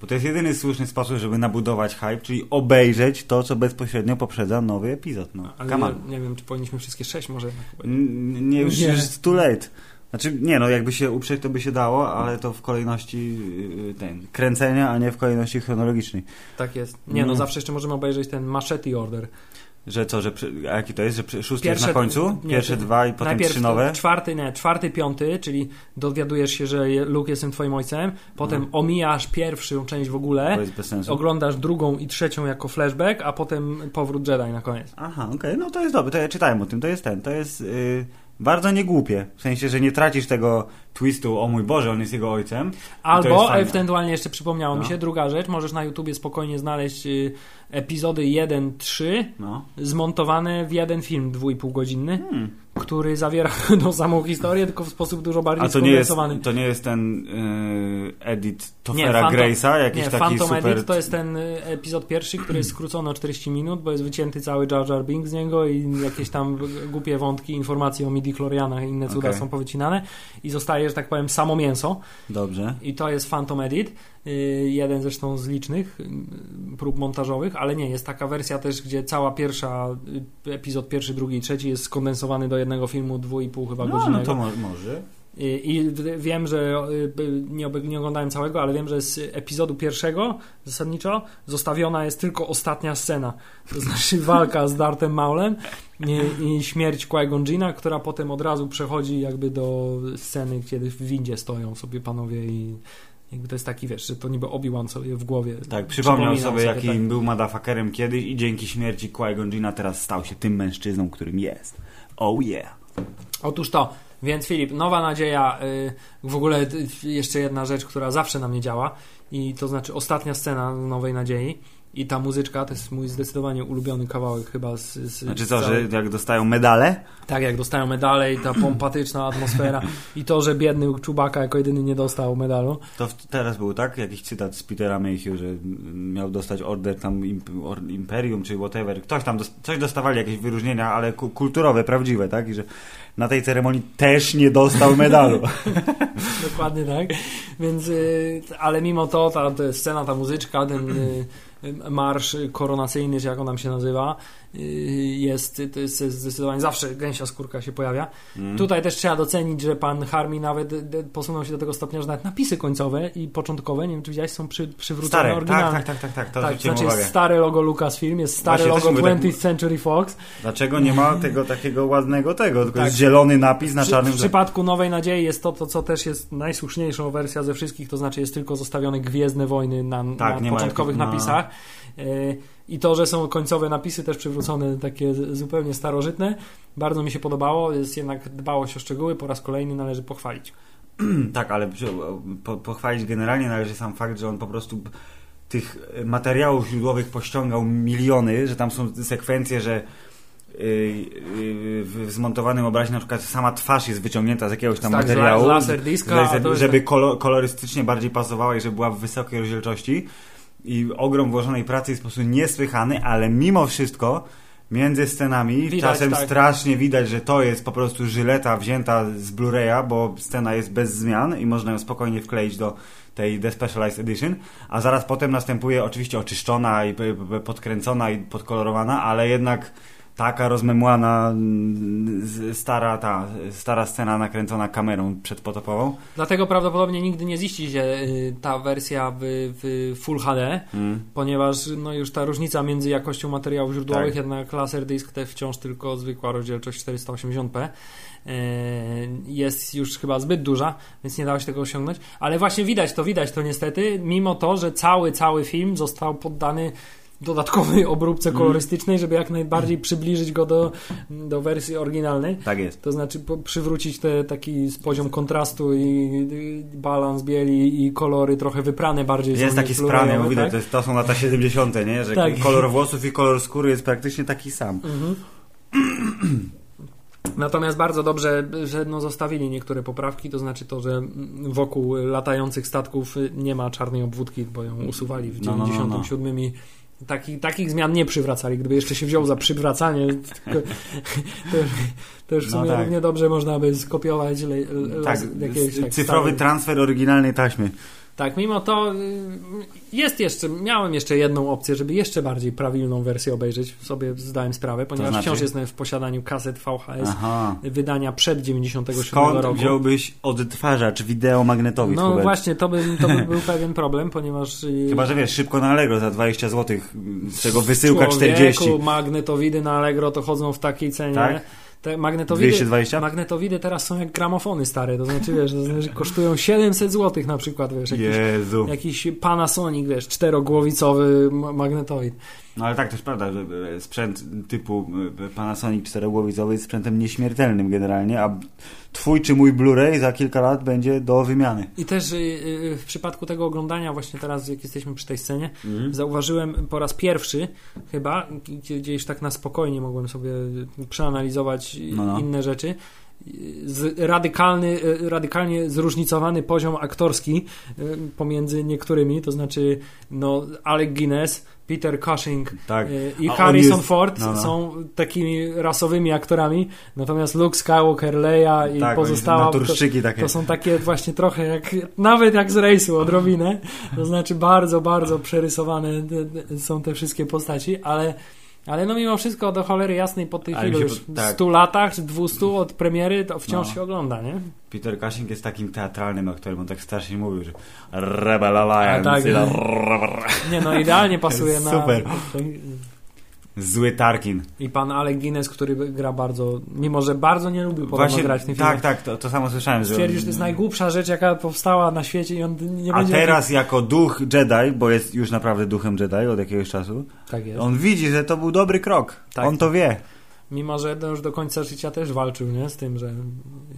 [0.00, 4.60] Bo to jest jedyny słuszny sposób, żeby nabudować hype, czyli obejrzeć to, co bezpośrednio poprzedza
[4.60, 5.28] nowy epizod.
[5.34, 7.48] No, Ale nie, nie wiem, czy powinniśmy wszystkie sześć może
[7.84, 8.86] N- Nie, już Nie.
[8.86, 9.66] jest too late.
[10.10, 13.38] Znaczy, nie no, jakby się uprzeć, to by się dało, ale to w kolejności
[13.86, 16.22] yy, ten, kręcenia, a nie w kolejności chronologicznej.
[16.56, 16.98] Tak jest.
[17.06, 17.38] Nie, no Nie.
[17.38, 19.28] zawsze jeszcze możemy obejrzeć ten Machete Order.
[19.86, 20.32] Że co, że
[20.70, 22.38] a jaki to jest, że szósty Pierwsze- jest na końcu?
[22.44, 23.92] nie, Pierwsze to- dwa i potem trzy nowe?
[23.92, 28.78] czwarty, nie, czwarty, piąty, czyli dowiadujesz się, że Luke jestem twoim ojcem, potem No.
[28.78, 31.12] omijasz pierwszą część w ogóle, To jest bez sensu.
[31.12, 34.92] oglądasz drugą i trzecią jako flashback, a potem powrót Jedi na koniec.
[34.96, 37.30] Aha, okej, no to jest dobre, to ja czytałem o tym, to jest ten, to
[37.30, 38.06] jest yy,
[38.42, 42.32] bardzo niegłupie, w sensie, że nie tracisz tego twistu, o mój Boże, on jest jego
[42.32, 42.70] ojcem.
[43.02, 44.88] Albo ewentualnie jeszcze przypomniało mi No.
[44.88, 47.32] się druga rzecz, możesz na YouTubie spokojnie znaleźć y,
[47.70, 49.64] epizody 1-3 No.
[49.76, 52.50] zmontowane w jeden film dwójpółgodzinny, Hmm.
[52.74, 53.50] Który zawiera
[53.82, 56.84] tą samą historię, tylko w sposób dużo bardziej A to nie, jest, to nie jest
[56.84, 60.72] ten yy, edit Tofera Grace'a, jakiś nie, taki Phantom super...
[60.72, 64.04] Edit to jest ten y, epizod pierwszy, który jest skrócony o 40 minut, bo jest
[64.04, 66.58] wycięty cały Jar Jar Binks z niego i jakieś tam
[66.90, 69.40] głupie wątki, informacje o midi-chlorianach i inne cuda Okej.
[69.40, 70.02] są powycinane.
[70.44, 72.00] I zostaje, że tak powiem, samo mięso.
[72.30, 72.74] Dobrze.
[72.82, 73.92] i to jest Phantom Edit,
[74.64, 79.30] jeden zresztą z licznych y, prób montażowych, ale nie, jest taka wersja też, gdzie cała
[79.30, 79.96] pierwsza,
[80.46, 83.84] y, epizod pierwszy, drugi i trzeci jest skondensowany do jednego filmu, dwu i pół chyba
[83.84, 84.26] No, no godzinnego.
[84.26, 85.02] to mo może.
[85.36, 90.38] I, I wiem, że y, nie, nie oglądałem całego, ale wiem, że z epizodu pierwszego
[90.64, 93.32] zasadniczo zostawiona jest tylko ostatnia scena.
[93.74, 95.56] To znaczy walka z Dartem Maulem
[96.00, 97.08] i, i śmierć
[97.46, 102.44] Jinna, która potem od razu przechodzi jakby do sceny, kiedy w windzie stoją sobie panowie
[102.44, 102.76] i
[103.32, 106.36] jakby to jest taki, wiesz, że to niby Obi-Wan sobie w głowie Tak, przypomniał przypominał
[106.36, 107.08] sobie, jakim tak.
[107.08, 111.76] był motherfuckerem kiedyś i dzięki śmierci Qui-Gon teraz stał się tym mężczyzną, którym jest.
[112.16, 112.76] Oh yeah.
[113.42, 115.92] Otóż to, więc Filip, nowa nadzieja, y,
[116.24, 116.66] w ogóle
[117.02, 118.94] jeszcze jedna rzecz, która zawsze na mnie działa
[119.32, 121.58] i to znaczy ostatnia scena Nowej Nadziei
[121.94, 124.92] I ta muzyczka to jest mój zdecydowanie ulubiony kawałek chyba z...
[124.92, 127.00] z Znaczy co, całej- że jak dostają medale?
[127.26, 129.80] Tak, jak dostają medale i ta pompatyczna atmosfera
[130.16, 132.78] i to, że biedny Czubaka jako jedyny nie dostał medalu.
[132.98, 133.98] To teraz był tak?
[133.98, 135.46] Jakiś cytat z Petera Mayhew, że
[135.94, 139.02] miał dostać order tam imp, or, Imperium czy whatever.
[139.02, 142.48] Ktoś tam dos, coś dostawali, jakieś wyróżnienia, ale ku, kulturowe, prawdziwe, tak?
[142.48, 142.64] I że
[143.16, 145.40] na tej ceremonii też nie dostał medalu.
[146.50, 147.08] Dokładnie tak.
[147.60, 151.26] Więc, y, ale mimo to ta, ta scena, ta muzyczka, ten y,
[151.90, 154.16] marsz koronacyjny, czy jak on nam się nazywa,
[154.54, 158.06] jest, to jest zdecydowanie zawsze gęsia skórka się pojawia.
[158.36, 158.58] Mm.
[158.58, 162.00] Tutaj też trzeba docenić, że pan Harmi nawet y, y, posunął się do tego stopnia,
[162.00, 165.72] że nawet napisy końcowe i początkowe, nie wiem czy widziałeś, są przy, przywrócone Stare, oryginalne.
[165.72, 168.74] tak, tak, tak, tak, tak, to Tak, znaczy jest stare logo Lucasfilm, jest stare Właśnie,
[168.90, 170.16] logo mówię, tak- 20th Century Fox.
[170.42, 172.86] Dlaczego nie ma tego takiego ładnego tego, tylko Tak.
[172.86, 176.06] jest zielony napis na Przy, czarnym w przypadku Nowej Nadziei jest to, to, co też
[176.06, 180.50] jest najsłuszniejszą wersją ze wszystkich, to znaczy jest tylko zostawione Gwiezdne Wojny na, Tak, na
[180.50, 181.12] początkowych jakich- no.
[181.12, 181.50] napisach.
[181.98, 182.38] Y,
[182.72, 186.34] I to, że są końcowe napisy też przywrócone, takie zupełnie starożytne,
[186.76, 187.72] bardzo mi się podobało.
[187.72, 190.52] Jest jednak dbałość o szczegóły, po raz kolejny należy pochwalić.
[191.32, 191.70] Tak, ale
[192.44, 194.80] po, pochwalić generalnie należy sam fakt, że on po prostu
[195.48, 199.82] tych materiałów źródłowych pościągał miliony, że tam są sekwencje, że
[200.58, 205.00] yy, yy, w zmontowanym obrazie na przykład sama twarz jest wyciągnięta z jakiegoś tam Tak,
[205.00, 208.98] materiału, la- z laserdiska, a żeby, żeby kolo, kolorystycznie bardziej pasowała i żeby była w
[208.98, 210.06] wysokiej rozdzielczości
[210.64, 214.24] i ogrom włożonej pracy jest po prostu niesłychany, ale mimo wszystko
[214.70, 216.24] między scenami Widać, czasem tak.
[216.24, 220.94] strasznie widać, że to jest po prostu żyleta wzięta z Blu-raya, bo scena jest bez
[220.94, 222.76] zmian i można ją spokojnie wkleić do
[223.14, 224.34] tej The Specialized Edition,
[224.68, 226.94] a zaraz potem następuje oczywiście oczyszczona i
[227.44, 229.72] podkręcona i podkolorowana, ale jednak
[230.16, 235.96] taka rozmemłana mm, stara ta stara scena nakręcona kamerą przedpotopową.
[236.16, 239.20] Dlatego prawdopodobnie nigdy nie ziści się y, ta wersja w,
[239.62, 241.00] w Full HD, Mm.
[241.14, 244.16] ponieważ no już ta różnica między jakością materiałów źródłowych, Tak.
[244.16, 247.68] jednak Laserdisc to wciąż tylko zwykła rozdzielczość 480p
[248.26, 248.32] e,
[249.26, 253.04] jest już chyba zbyt duża, więc nie dało się tego osiągnąć, ale właśnie widać to,
[253.04, 256.72] widać to niestety, mimo to, że cały, cały film został poddany
[257.22, 258.38] dodatkowej obróbce Mm.
[258.38, 260.72] kolorystycznej, żeby jak najbardziej przybliżyć go do,
[261.10, 262.36] do wersji oryginalnej.
[262.36, 262.82] Tak jest.
[262.82, 269.04] To znaczy przywrócić te, taki poziom kontrastu i, i balans bieli i kolory trochę wyprane
[269.04, 269.38] bardziej.
[269.38, 270.50] Jest taki sprany, widać, tak?
[270.50, 272.04] to, jest, to są lata 70., nie?
[272.04, 272.38] Że Tak.
[272.38, 274.80] kolor włosów i kolor skóry jest praktycznie taki sam.
[274.84, 275.14] Mhm.
[277.36, 281.02] Natomiast bardzo dobrze, że no zostawili niektóre poprawki, to znaczy to, że
[281.42, 285.72] wokół latających statków nie ma czarnej obwódki, bo ją usuwali w No, no, no, no.
[285.72, 286.52] 97 i
[287.06, 288.58] taki, takich zmian nie przywracali.
[288.58, 290.06] Gdyby jeszcze się wziął za przywracanie,
[290.44, 291.68] to, już-
[292.26, 292.80] to już w No sumie tak.
[292.80, 297.70] równie dobrze można by skopiować le, le, Tak, jakiegoś tak cyfrowy transfer oryginalnej taśmy.
[298.16, 298.96] Tak, mimo to y,
[299.92, 303.74] jest jeszcze, miałem jeszcze jedną opcję, żeby jeszcze bardziej prawilną wersję obejrzeć.
[303.82, 305.26] Sobie zdałem sprawę, ponieważ znaczy?
[305.28, 307.56] wciąż jestem w posiadaniu kaset VHS Aha.
[307.62, 309.54] wydania przed 97 Skąd roku.
[309.54, 311.94] wziąłbyś odtwarzacz wideomagnetowy?
[311.94, 312.22] No Hubert?
[312.22, 315.70] właśnie, to by, to by był pewien problem, ponieważ y, Chyba, że wiesz, szybko na
[315.70, 316.76] Allegro za 20 zł,
[317.28, 318.64] z czego wysyłka człowieku, 40.
[318.82, 321.14] magnetowidy na Allegro to chodzą w takiej cenie.
[321.14, 321.42] Tak?
[321.82, 323.00] Te magnetowidy, 220?
[323.00, 327.38] magnetowidy teraz są jak gramofony stare, to znaczy, wiesz, to znaczy kosztują 700 zł na
[327.38, 328.66] przykład, wiesz, jakiś, Jezu.
[328.68, 332.14] jakiś Panasonic, wiesz, czterogłowicowy ma- magnetowid.
[332.56, 333.44] No ale tak, jest prawda, że
[333.76, 334.90] e, sprzęt typu
[335.26, 338.38] e, Panasonic czterogłowicowy jest sprzętem nieśmiertelnym generalnie, a
[338.92, 341.66] twój czy mój Blu-ray za kilka lat będzie do wymiany.
[341.78, 345.94] I też y, w przypadku tego oglądania, właśnie teraz, jak jesteśmy przy tej scenie, Mhm.
[345.94, 347.48] zauważyłem po raz pierwszy
[347.92, 350.30] chyba, gdzie, gdzieś tak na spokojnie mogłem sobie
[350.90, 352.18] przeanalizować No, no.
[352.18, 352.74] inne rzeczy.
[353.98, 357.44] Radykalny, radykalnie zróżnicowany poziom aktorski
[358.16, 359.78] pomiędzy niektórymi, to znaczy
[360.10, 362.88] no, Alec Guinness, Peter Cushing Tak.
[362.90, 364.42] y, i A on Harrison jest- Ford no, no.
[364.42, 369.60] są takimi rasowymi aktorami, natomiast Luke Skywalker, Leia i tak, pozostała to,
[370.20, 373.60] to są takie właśnie trochę jak, nawet jak z rejsu odrobinę,
[373.96, 375.88] to znaczy bardzo, bardzo przerysowane
[376.58, 378.14] są te wszystkie postaci, ale,
[378.66, 381.30] ale no mimo wszystko do cholery jasnej po tych ilu już po- tak.
[381.34, 383.74] 100 latach, czy 200 od premiery, to wciąż No.
[383.74, 384.34] się ogląda, nie?
[384.70, 387.52] Peter Cushing jest takim teatralnym aktorem, on tak strasznie mówił, że
[387.92, 389.24] Rebel Alliance, tak,
[390.50, 391.70] Nie no, idealnie pasuje na...
[391.70, 392.04] Super.
[393.56, 394.42] Zły Tarkin.
[394.60, 398.46] I pan Alec Guinness, który gra bardzo, mimo że bardzo nie lubił Właśnie, grać w
[398.46, 398.70] tym filmie.
[398.72, 399.84] tak, tak, to, to samo słyszałem.
[399.84, 403.12] Stwierdził, że to jest najgłupsza rzecz, jaka powstała na świecie i on nie A będzie...
[403.14, 407.60] teraz jako duch Jedi, bo jest już naprawdę duchem Jedi od jakiegoś czasu, Tak jest.
[407.60, 409.16] on widzi, że to był dobry krok.
[409.34, 409.44] Tak.
[409.46, 409.96] On to wie.
[410.52, 412.68] Mimo, że no już do końca życia też walczył, nie?
[412.68, 413.12] Z tym, że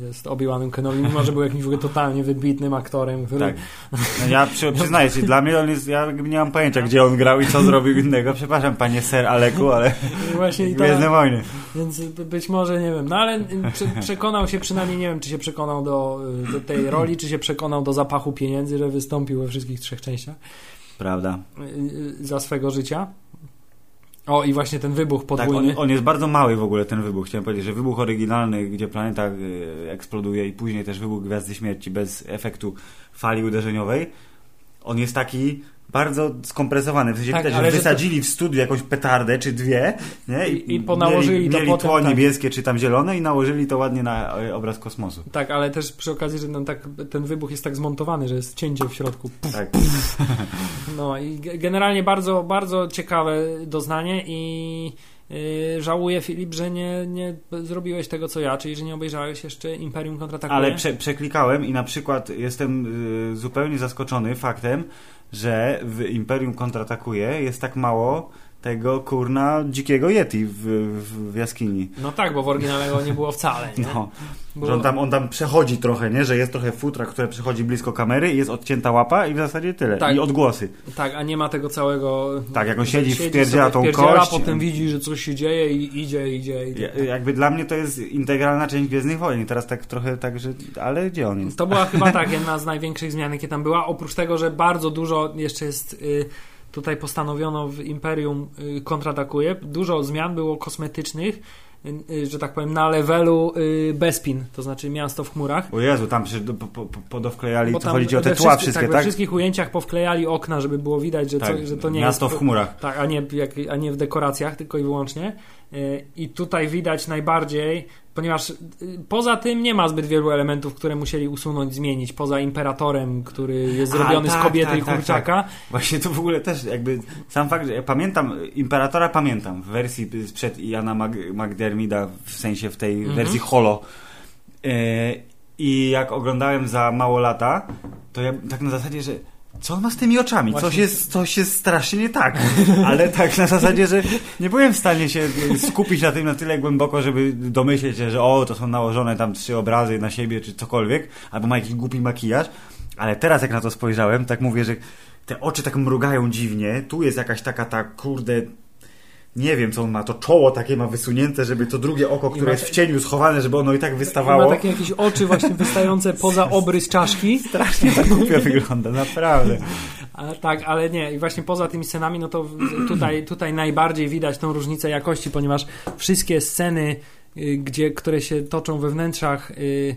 [0.00, 3.40] jest Obi-Wanem Kenobi, mimo, że był jakimś w ogóle totalnie wybitnym aktorem, który...
[3.40, 3.56] Tak.
[3.92, 7.16] No ja przy, przyznaję ci, dla mnie on jest, ja nie mam pojęcia, gdzie on
[7.16, 8.34] grał i co zrobił innego.
[8.34, 9.94] Przepraszam, panie Ser Aleku, ale
[10.34, 11.42] właśnie Gwiezdne to, Wojny.
[11.74, 13.40] Więc być może, nie wiem, no ale
[13.72, 16.20] prze, przekonał się przynajmniej, nie wiem, czy się przekonał do,
[16.52, 20.36] do tej roli, czy się przekonał do zapachu pieniędzy, że wystąpił we wszystkich trzech częściach
[20.98, 21.38] Prawda.
[22.20, 23.06] y, za swego życia.
[24.26, 25.72] O, i właśnie ten wybuch Tak, podwójny.
[25.72, 27.26] on, on jest bardzo mały w ogóle ten wybuch.
[27.26, 31.90] Chciałem powiedzieć, że wybuch oryginalny, gdzie planeta y, eksploduje i później też wybuch Gwiazdy Śmierci
[31.90, 32.74] bez efektu
[33.12, 34.06] fali uderzeniowej,
[34.84, 35.62] on jest taki
[35.94, 37.12] bardzo skompresowany.
[37.12, 39.94] W sensie Tak, widać, że wysadzili w studiu jakąś petardę czy dwie
[40.28, 40.48] nie?
[40.48, 42.08] I- i ponałożyli mieli, to mieli potem, tło tak.
[42.08, 45.22] niebieskie czy tam zielone i nałożyli to ładnie na y, obraz kosmosu.
[45.32, 48.56] Tak, ale też przy okazji, że no, tak, ten wybuch jest tak zmontowany, że jest
[48.56, 49.30] cięcie w środku.
[49.52, 49.68] Tak.
[50.96, 54.92] No i ge- generalnie bardzo, bardzo ciekawe doznanie i
[55.78, 60.18] żałuję Filip, że nie, nie zrobiłeś tego co ja, czyli że nie obejrzałeś jeszcze Imperium
[60.18, 60.56] kontratakuje.
[60.56, 62.86] Ale prze, przeklikałem i na przykład jestem
[63.32, 64.84] y, zupełnie zaskoczony faktem,
[65.32, 68.30] że w Imperium kontratakuje jest tak mało
[68.64, 70.52] tego kurna dzikiego Yeti w,
[71.32, 71.88] w, jaskini.
[72.02, 73.68] No tak, bo w oryginale go nie było wcale.
[73.78, 73.84] Nie?
[73.94, 74.10] No,
[74.56, 76.24] Było- że on tam, on tam przechodzi trochę, nie?
[76.24, 79.74] Że jest trochę futra, które przechodzi blisko kamery i jest odcięta łapa i w zasadzie
[79.74, 79.96] tyle.
[79.98, 80.16] Tak.
[80.16, 80.68] I odgłosy.
[80.96, 82.42] Tak, a nie ma tego całego...
[82.54, 84.30] Tak, jak on że siedzi, wpierdziela tą wpierdziela, kość.
[84.30, 86.92] potem widzi, że coś się dzieje i idzie, idzie, idzie.
[86.96, 89.40] Ja- Jakby dla mnie to jest integralna część Gwiezdnych Wojen.
[89.40, 90.52] I teraz tak trochę tak, że...
[90.80, 91.58] Ale gdzie on jest?
[91.58, 93.86] To była chyba tak jedna z największych zmian, jakie tam była.
[93.86, 96.24] Oprócz tego, że bardzo dużo jeszcze jest y,
[96.74, 99.54] tutaj postanowiono w Imperium y, kontratakuje.
[99.54, 101.38] Dużo zmian było kosmetycznych,
[101.86, 103.52] y, y, że tak powiem, na levelu
[103.94, 105.74] Bespin, to znaczy miasto w chmurach.
[105.74, 108.56] O Jezu, tam przy, po, po, po- podowklejali, Bo to tam chodzi o te tła
[108.56, 108.90] wszystkie, tak?
[108.90, 108.98] tak?
[108.98, 111.60] We wszystkich ujęciach powklejali okna, żeby było widać, że, tak.
[111.60, 112.36] co, że to nie Miasto jest...
[112.36, 112.78] w chmurach.
[112.80, 115.36] Tak, a nie, jak, a nie w dekoracjach, tylko i wyłącznie.
[115.74, 118.56] Y, I tutaj widać najbardziej, ponieważ y,
[119.08, 122.12] poza tym nie ma zbyt wielu elementów, które musieli usunąć, zmienić.
[122.12, 125.44] Poza imperatorem, który jest A, zrobiony tak, z kobiety tak, i tak, kurczaka.
[125.70, 130.10] Właśnie to w ogóle też jakby sam fakt, że ja pamiętam, Imperatora pamiętam w wersji
[130.26, 133.16] sprzed Iana Mag McDermida, w sensie w tej Mhm.
[133.16, 133.80] wersji holo.
[134.64, 135.14] E,
[135.58, 137.66] I jak oglądałem za mało lata,
[138.12, 139.12] to ja tak na zasadzie, że
[139.60, 140.54] co on ma z tymi oczami?
[140.54, 142.38] Coś jest, coś jest strasznie nie tak.
[142.86, 144.02] Ale tak na zasadzie, że
[144.40, 145.28] nie byłem w stanie się
[145.68, 149.32] skupić na tym na tyle głęboko, żeby domyśleć się, że o, to są nałożone tam
[149.32, 152.46] trzy obrazy na siebie, czy cokolwiek, albo ma jakiś głupi makijaż.
[152.96, 154.76] Ale teraz jak na to spojrzałem, tak mówię, że
[155.26, 158.42] te oczy tak mrugają dziwnie, tu jest jakaś taka ta, kurde,
[159.36, 162.46] nie wiem co on ma, to czoło takie ma wysunięte, żeby to drugie oko, które
[162.46, 164.50] ma jest w cieniu schowane, żeby ono i tak Ma wystawało.
[164.50, 167.38] takie jakieś oczy właśnie wystające poza obrys czaszki.
[167.38, 169.58] Strasznie tak głupio wygląda, naprawdę.
[170.12, 171.12] A, tak, ale nie.
[171.12, 172.46] I właśnie poza tymi scenami, no to
[172.88, 175.66] tutaj, tutaj najbardziej widać tą różnicę jakości, ponieważ
[175.96, 176.96] wszystkie sceny,
[177.36, 179.96] y, gdzie, które się toczą we wnętrzach, y,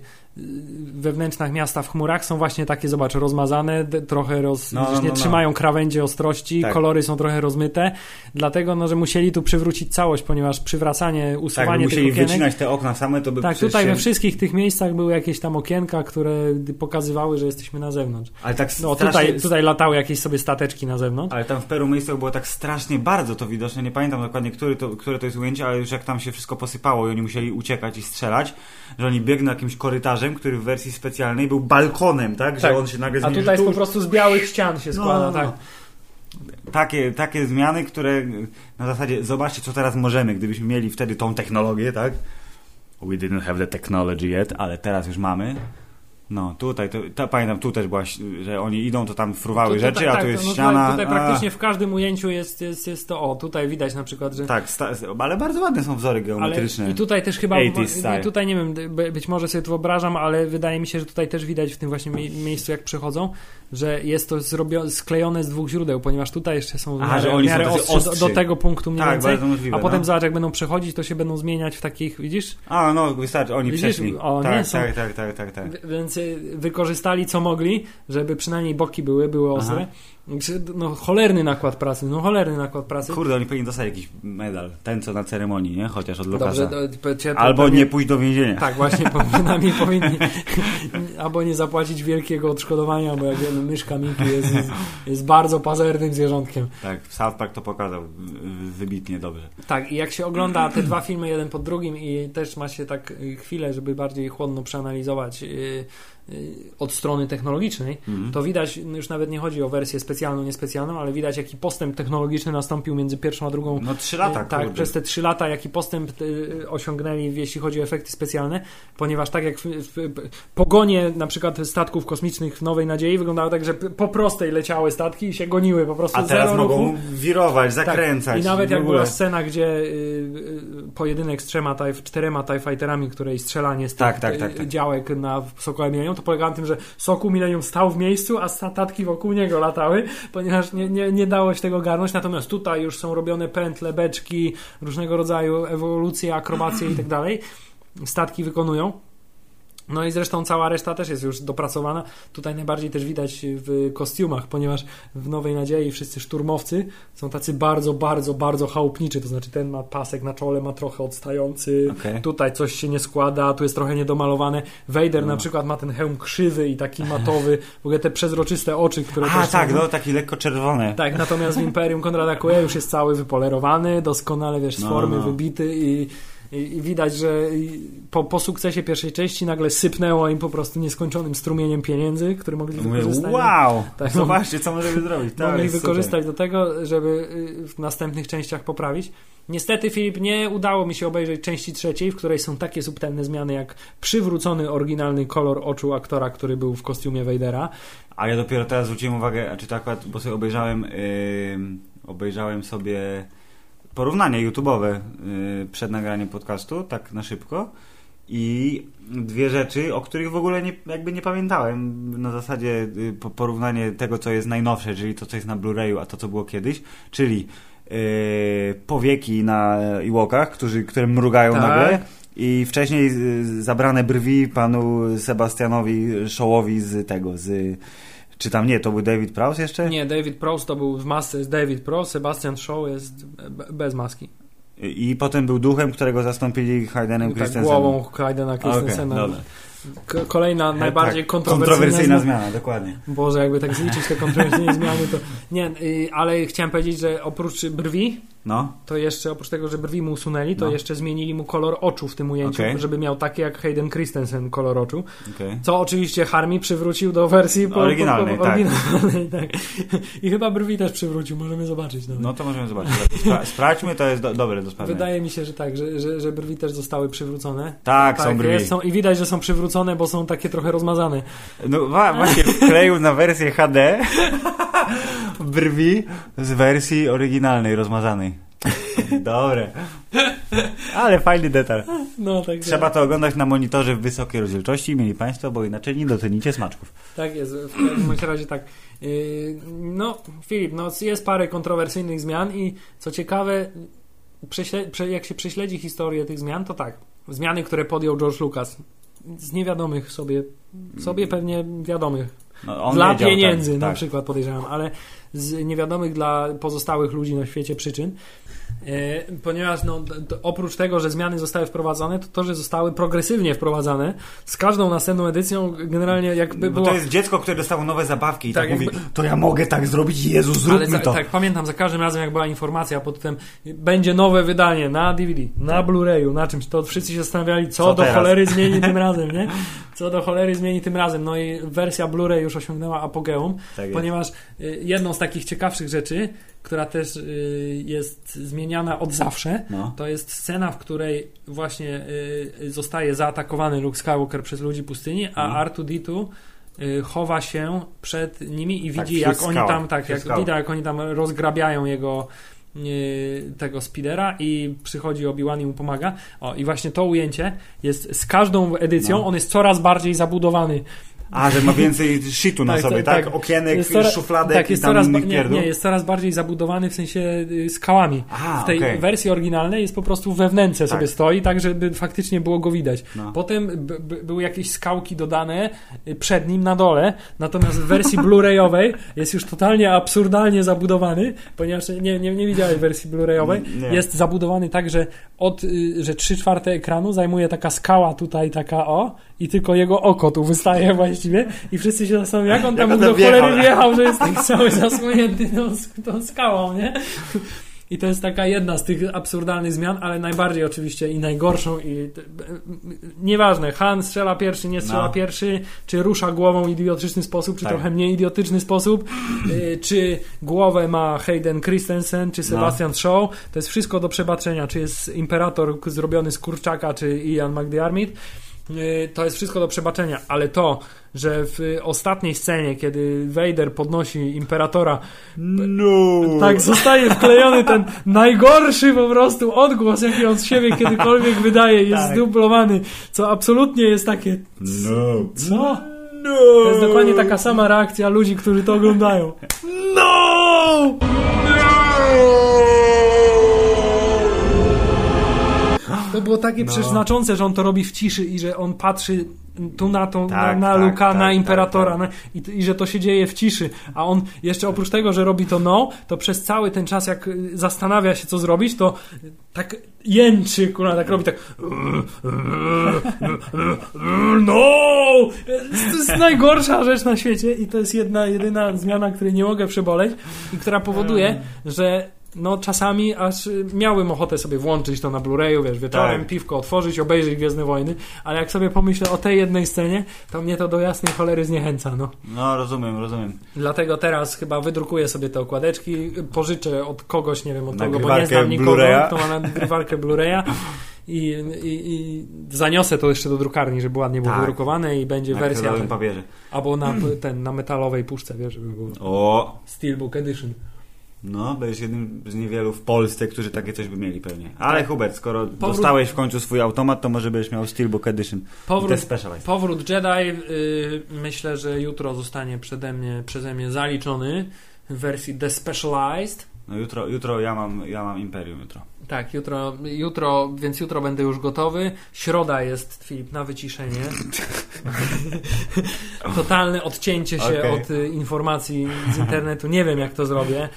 [0.94, 5.10] we wnętrzach miasta w chmurach są właśnie takie, zobacz, rozmazane, trochę roz, No, no, nie
[5.10, 6.74] no, trzymają krawędzi ostrości, Tak.
[6.74, 7.92] kolory są trochę rozmyte,
[8.36, 12.30] dlatego, no, że musieli tu przywrócić całość, ponieważ przywracanie, Tak, usuwanie by musieli tych okienek,
[12.30, 13.90] wycinać te okna same, to by tak, tutaj się...
[13.90, 16.34] we wszystkich tych miejscach były jakieś tam okienka, które
[16.80, 18.32] pokazywały, że jesteśmy na zewnątrz.
[18.44, 19.22] Ale tak No strasznie...
[19.22, 21.34] tutaj, tutaj latały jakieś sobie stateczki na zewnątrz.
[21.36, 23.84] Ale tam w Peru miejscach było tak strasznie bardzo to widoczne.
[23.84, 26.56] Nie pamiętam dokładnie, który to, które to jest ujęcie, ale już jak tam się wszystko
[26.56, 28.54] posypało i oni musieli uciekać i strzelać,
[29.00, 32.62] że oni biegną jakimś korytarzem, który w wersji specjalnej był balkonem, tak?
[32.62, 32.72] Tak.
[32.72, 33.40] Że on się nagle A zmienił.
[33.42, 35.52] tutaj jest tu- po prostu z białych ścian się No, składa, no, no.
[35.52, 35.52] tak.
[36.72, 38.26] Takie, takie zmiany, które
[38.80, 42.14] na zasadzie zobaczcie, co teraz możemy, gdybyśmy mieli wtedy tą technologię, tak?
[43.02, 45.56] We didn't have the technology yet, ale teraz już mamy.
[46.30, 48.04] No, tutaj, to, to, pamiętam, tu też była,
[48.42, 50.92] że oni idą, to tam fruwały rzeczy, tak, a tu tak, jest no ściana.
[50.92, 54.34] Tutaj, tutaj praktycznie w każdym ujęciu jest, jest, jest to, o, tutaj widać na przykład,
[54.34, 54.46] że...
[54.46, 56.90] Tak, sta, ale bardzo ładne są wzory Ale geometryczne.
[56.92, 58.20] i tutaj też chyba, 80s style.
[58.20, 61.06] i tutaj nie wiem, by- być może sobie to wyobrażam, ale wydaje mi się, że
[61.06, 63.30] tutaj też widać w tym właśnie mie- miejscu, jak przechodzą,
[63.74, 67.50] że jest to zrobio- sklejone z dwóch źródeł, ponieważ tutaj jeszcze są Aha, że oni
[67.50, 69.78] są do, do tego punktu mniej Tak, więcej, możliwe.
[69.78, 70.06] a potem no.
[70.06, 72.58] zobacz, jak będą przechodzić, to się będą zmieniać w takich, widzisz?
[72.68, 73.84] A, no, wystarczy, oni Widzisz?
[73.90, 74.18] przeszli.
[74.18, 75.82] O, tak, nie, są- tak, tak, tak, tak, tak.
[75.82, 79.76] W- Więc wykorzystali co mogli, żeby przynajmniej boki były, były ostre.
[79.76, 79.92] Aha.
[80.76, 83.14] No cholerny nakład pracy, no cholerny nakład pracy.
[83.14, 84.72] Kurde, oni powinni dostać jakiś medal.
[84.84, 85.88] Ten, co na ceremonii, nie?
[85.88, 86.66] Chociaż od Lukasa.
[86.66, 86.98] Dobrze,
[87.34, 88.56] to Albo pewnie- nie pójść do więzienia.
[88.60, 90.18] Tak, właśnie, przynajmniej powinni
[91.18, 94.70] albo nie zapłacić wielkiego odszkodowania, bo jak wiemy, myszka Miki jest, jest,
[95.08, 96.68] jest bardzo pazernym zwierzątkiem.
[96.82, 98.04] Tak, South Park to pokazał
[98.78, 99.50] wybitnie dobrze.
[99.68, 102.86] Tak, i jak się ogląda te dwa filmy jeden po drugim i też ma się
[102.86, 105.86] tak y, chwilę, żeby bardziej chłodno przeanalizować y,
[106.80, 108.32] od strony technologicznej, Mhm.
[108.32, 111.96] to widać, no już nawet nie chodzi o wersję specjalną, niespecjalną, ale widać jaki postęp
[111.96, 114.74] technologiczny nastąpił między pierwszą a drugą No trzy lata, Y, Tak, kurde.
[114.74, 118.62] przez te trzy lata jaki postęp y, osiągnęli, jeśli chodzi o efekty specjalne,
[118.98, 120.12] ponieważ tak jak w, w,
[120.56, 125.26] pogonie na przykład statków kosmicznych w Nowej Nadziei wyglądało tak, że po prostej leciały statki
[125.28, 126.98] i się goniły po prostu A teraz zero mogą ruchu.
[127.12, 127.86] wirować, Tak.
[127.86, 128.42] zakręcać.
[128.42, 129.82] I nawet jak była scena, gdzie y,
[130.88, 134.52] y, pojedynek z trzema TIE, czterema TIE Fighterami, której strzelanie z tych Tak, tak, tak,
[134.52, 134.68] y, tak.
[134.68, 138.48] działek na Sokole Millennium, to polegało na tym, że Sokół Millennium stał w miejscu, a
[138.48, 142.14] statki wokół niego latały, ponieważ nie, nie, nie dało się tego garnąć.
[142.14, 147.40] Natomiast tutaj już są robione pętle, beczki, różnego rodzaju ewolucje, akrobacje i tak dalej.
[148.06, 149.07] Statki wykonują.
[149.90, 152.04] No i zresztą cała reszta też jest już dopracowana.
[152.34, 157.94] Tutaj najbardziej też widać w kostiumach, ponieważ w Nowej Nadziei wszyscy szturmowcy są tacy bardzo,
[157.94, 159.22] bardzo, bardzo chałupniczy.
[159.22, 161.88] To znaczy ten ma pasek na czole, ma trochę odstający.
[162.00, 162.22] Okej.
[162.22, 164.62] Tutaj coś się nie składa, tu jest trochę niedomalowane.
[164.90, 165.28] Vader No.
[165.28, 167.58] na przykład ma ten hełm krzywy i taki matowy.
[167.84, 169.76] W ogóle te przezroczyste oczy, które A tak, są...
[169.76, 170.94] no taki lekko czerwone.
[170.96, 175.18] Tak, natomiast w Imperium Konrada Kueja już jest cały wypolerowany, doskonale wiesz, z No, formy
[175.18, 175.24] no.
[175.24, 176.08] wybity i,
[176.52, 177.50] i, i widać, że
[178.12, 182.78] po, po sukcesie pierwszej części nagle sypnęło im po prostu nieskończonym strumieniem pieniędzy, który mogli
[182.82, 183.34] Mówię, wykorzystać.
[183.34, 185.34] wow, Tak, zobaczcie co możemy zrobić.
[185.34, 185.82] Tak, mogli super.
[185.82, 187.28] wykorzystać do tego, żeby
[187.66, 189.12] y, w następnych częściach poprawić.
[189.50, 193.54] Niestety, Filip, nie udało mi się obejrzeć części trzeciej, w której są takie subtelne zmiany,
[193.54, 197.70] jak przywrócony oryginalny kolor oczu aktora, który był w kostiumie Vadera.
[198.16, 201.60] A ja dopiero teraz zwróciłem uwagę, czy to akurat, bo sobie obejrzałem, yy,
[202.08, 203.26] obejrzałem sobie
[203.98, 207.72] porównanie YouTube'owe yy, przed nagraniem podcastu, tak na szybko.
[208.30, 212.12] I dwie rzeczy, o których w ogóle nie, jakby nie pamiętałem.
[212.22, 212.88] Na zasadzie
[213.20, 216.28] po- porównanie tego, co jest najnowsze, czyli to, co jest na Blu-rayu, a to, co
[216.28, 216.82] było kiedyś.
[217.12, 217.48] Czyli
[217.92, 217.96] yy,
[218.88, 221.62] powieki na Iwokach, którzy, które mrugają Tak.
[221.62, 222.00] nagle.
[222.36, 227.80] I wcześniej y, zabrane brwi panu Sebastianowi Showowi z tego, z...
[228.38, 229.90] Czy tam nie, to był David Prowse jeszcze?
[229.90, 233.94] Nie, David Prost to był w masce, jest David Prost, Sebastian Shaw jest be- bez
[233.94, 234.30] maski.
[234.78, 237.82] I potem był duchem, którego zastąpili Haydenem Tak, Christensenem.
[237.82, 239.16] głową Haydena Christensena.
[239.16, 239.38] dobra.
[240.06, 242.40] K- kolejna najbardziej tak, kontrowersyjna, kontrowersyjna zmiana.
[242.40, 243.00] zmiana, dokładnie.
[243.08, 245.18] Boże, jakby tak zliczyć te kontrowersyjne zmiany, to
[245.52, 250.02] nie, y, ale chciałem powiedzieć, że oprócz brwi, No, to jeszcze oprócz tego, że brwi
[250.02, 250.72] mu usunęli, to No.
[250.72, 252.80] jeszcze zmienili mu kolor oczu w tym ujęciu, Okej.
[252.80, 255.04] żeby miał takie jak Hayden Christensen kolor oczu.
[255.36, 255.60] okej.
[255.62, 258.54] Co oczywiście Harmi przywrócił do wersji po, Oryginalnej, po, po, tak.
[258.54, 259.50] oryginalnej, tak.
[260.22, 262.08] I chyba brwi też przywrócił, możemy zobaczyć.
[262.08, 262.24] Nawet.
[262.24, 262.94] No to możemy zobaczyć.
[263.26, 265.00] Spra- sprawdźmy, to jest do, dobre do sprawdzenia.
[265.00, 267.74] Wydaje mi się, że tak, że, że, że brwi też zostały przywrócone.
[267.84, 268.50] Tak, są brwi.
[268.50, 271.22] Jest, są, I widać, że są przywrócone, bo są takie trochę rozmazane.
[271.70, 274.00] No właśnie wkleił na wersję HD
[275.40, 276.04] brwi
[276.38, 278.34] z wersji oryginalnej, rozmazanej.
[279.22, 279.72] Dobre.
[280.96, 281.84] Ale fajny detal.
[282.18, 286.06] No, tak, Trzeba to oglądać na monitorze w wysokiej rozdzielczości, mieli Państwo, bo inaczej nie
[286.06, 286.94] docenicie smaczków.
[287.16, 287.54] tak jest.
[287.54, 288.64] W każdym razie tak.
[289.02, 293.70] Yy, No, Filip, no, jest parę kontrowersyjnych zmian i co ciekawe,
[295.10, 296.98] jak się prześledzi historię tych zmian, to tak.
[297.28, 298.78] Zmiany, które podjął George Lucas.
[299.38, 300.44] Z niewiadomych sobie,
[301.00, 303.96] sobie pewnie wiadomych No, dla pieniędzy tak, na tak.
[303.96, 304.92] przykład podejrzewam, ale
[305.34, 308.12] z niewiadomych dla pozostałych ludzi na świecie przyczyn.
[308.88, 310.04] E, ponieważ no,
[310.44, 314.14] oprócz tego, że zmiany zostały wprowadzone, to to, że zostały progresywnie wprowadzane,
[314.46, 316.86] z każdą następną edycją generalnie jakby Bo było...
[316.88, 319.66] to jest dziecko, które dostało nowe zabawki i tak, Tak, mówi, jakby- to ja mogę
[319.68, 321.14] tak zrobić, Jezu, zróbmy Ale za, to.
[321.14, 325.42] tak, pamiętam, za każdym razem jak była informacja pod tym, będzie nowe wydanie na DVD,
[325.58, 328.16] na Blu-rayu, na czymś, to wszyscy się zastanawiali, co, Co do teraz?
[328.18, 329.48] cholery zmieni tym razem, nie?
[329.96, 331.24] Co do cholery zmieni tym razem.
[331.24, 334.28] No i wersja Blu-ray już osiągnęła apogeum, Tak ponieważ
[334.62, 336.30] y, jedną z takich ciekawszych rzeczy,
[336.68, 339.94] która też y, jest zmieniana od zawsze, No.
[339.98, 342.06] to jest scena, w której właśnie
[342.62, 345.68] y, zostaje zaatakowany Luke Skywalker przez ludzi pustyni, a Mhm.
[345.70, 346.26] R2D2
[346.82, 350.70] y, chowa się przed nimi i Tak, widzi, jak oni tam, tak, jak widać, jak
[350.70, 352.28] oni tam rozgrabiają jego
[352.76, 356.14] y, tego speedera i przychodzi Obi-Wan i mu pomaga.
[356.40, 357.52] O, i właśnie to ujęcie
[357.84, 359.26] jest z każdą edycją, No.
[359.26, 360.84] on jest coraz bardziej zabudowany.
[361.32, 363.26] A, że ma więcej shitu na Tak, sobie, tak, tak?
[363.26, 363.36] tak.
[363.36, 365.60] Okienek, Jest coraz- szufladek tak, i jest tam coraz, innych nie, pierdół.
[365.60, 367.20] nie, jest coraz bardziej zabudowany w sensie
[367.52, 368.24] y, skałami.
[368.62, 368.98] W tej okej.
[369.00, 371.10] wersji oryginalnej jest po prostu we wnęce sobie Tak.
[371.10, 373.04] stoi, tak żeby faktycznie było go widać.
[373.16, 373.32] No.
[373.32, 373.88] Potem
[374.24, 375.70] były jakieś skałki dodane
[376.08, 381.90] y, przed nim na dole, natomiast w wersji Blu-rayowej jest już totalnie absurdalnie zabudowany, ponieważ
[381.90, 383.62] nie, nie, nie widziałeś wersji Blu-rayowej.
[383.92, 388.88] Jest zabudowany tak, że od, y, że 3 czwarte ekranu zajmuje taka skała tutaj, taka
[388.88, 392.90] o, i tylko jego oko tu wystaje właściwie i wszyscy się zastanawiają, jak on tam
[392.90, 395.72] Jak on do cholery wjechał, że jest tak cały zasłonięty tą,
[396.12, 396.94] tą skałą, nie?
[397.90, 402.10] I to jest taka jedna z tych absurdalnych zmian, ale najbardziej oczywiście i najgorszą i
[403.22, 405.10] nieważne, Han strzela pierwszy, nie strzela No.
[405.10, 407.74] pierwszy, czy rusza głową w idiotyczny sposób, czy Tak.
[407.74, 409.10] trochę mniej idiotyczny sposób,
[409.52, 414.80] y, czy głowę ma Hayden Christensen, czy Sebastian Shaw, to jest wszystko do przebaczenia, czy
[414.80, 418.14] jest Imperator zrobiony z kurczaka, czy Ian McDiarmid,
[419.14, 420.80] to jest wszystko do przebaczenia, ale to,
[421.16, 425.00] że w ostatniej scenie, kiedy Vader podnosi Imperatora
[425.38, 426.22] No!
[426.40, 432.04] tak, zostaje wklejony ten najgorszy po prostu odgłos, jaki on z siebie kiedykolwiek wydaje, jest
[432.04, 432.12] Tak.
[432.16, 435.30] zdublowany, co absolutnie jest takie No!
[435.36, 435.56] co?
[436.24, 436.64] No!
[436.64, 439.32] To jest dokładnie taka sama reakcja ludzi, którzy to oglądają.
[439.96, 440.98] No!
[446.18, 446.72] To było takie No.
[446.72, 449.26] przecież znaczące, że on to robi w ciszy i że on patrzy
[449.78, 452.12] tu na tą, Tak, na, na tak, Luka, tak, na tak, Imperatora tak.
[452.36, 453.70] I, i że to się dzieje w ciszy.
[453.94, 457.28] A on jeszcze oprócz tego, że robi to no, to przez cały ten czas jak
[457.28, 458.94] y, zastanawia się co zrobić, to
[459.54, 461.36] tak jęczy, kurwa, tak robi tak
[464.42, 464.64] no!
[465.92, 469.68] To jest najgorsza rzecz na świecie i to jest jedna, jedyna zmiana, której nie mogę
[469.68, 470.12] przeboleć
[470.54, 475.80] i która powoduje, że no czasami aż miałem ochotę sobie włączyć to na Blu-rayu, wiesz,
[475.80, 476.28] wieczorem, Tak.
[476.30, 480.58] piwko otworzyć, obejrzeć Gwiezdne Wojny, ale jak sobie pomyślę o tej jednej scenie, to mnie
[480.58, 482.10] to do jasnej cholery zniechęca, no.
[482.36, 483.34] No, rozumiem, rozumiem.
[483.56, 488.20] Dlatego teraz chyba wydrukuję sobie te okładeczki, pożyczę od kogoś, nie wiem od kogo, bo
[488.20, 490.44] nie znam nikogo, kto ma nagrywarkę Blu-raya
[491.08, 491.18] i,
[491.64, 494.40] i, i zaniosę to jeszcze do drukarni, żeby ładnie było Tak.
[494.42, 496.24] wydrukowane i będzie Na wersja królowym papierze.
[496.52, 499.60] albo na, ten, na metalowej puszce, wiesz, żeby było O!
[499.66, 500.54] Steelbook Edition.
[501.24, 504.50] No, będziesz jednym z niewielu w Polsce, którzy takie coś by mieli pewnie.
[504.60, 504.88] Ale Tak.
[504.88, 508.42] Hubert, skoro Powrót- dostałeś w końcu swój automat, to może będziesz miał Steelbook Edition.
[508.68, 509.00] Powrót,
[509.46, 514.50] powrót Jedi y, myślę, że jutro zostanie przede mnie, przeze mnie zaliczony
[514.90, 516.48] w wersji The Specialized.
[516.68, 518.82] No jutro, jutro ja mam, ja mam Imperium jutro.
[519.08, 521.92] Tak, jutro, jutro, więc jutro będę już gotowy.
[522.14, 524.02] Środa jest, Filip, na wyciszenie.
[526.36, 527.72] Totalne odcięcie się Okej.
[527.72, 529.68] od y, informacji z internetu.
[529.68, 530.70] Nie wiem, jak to zrobię.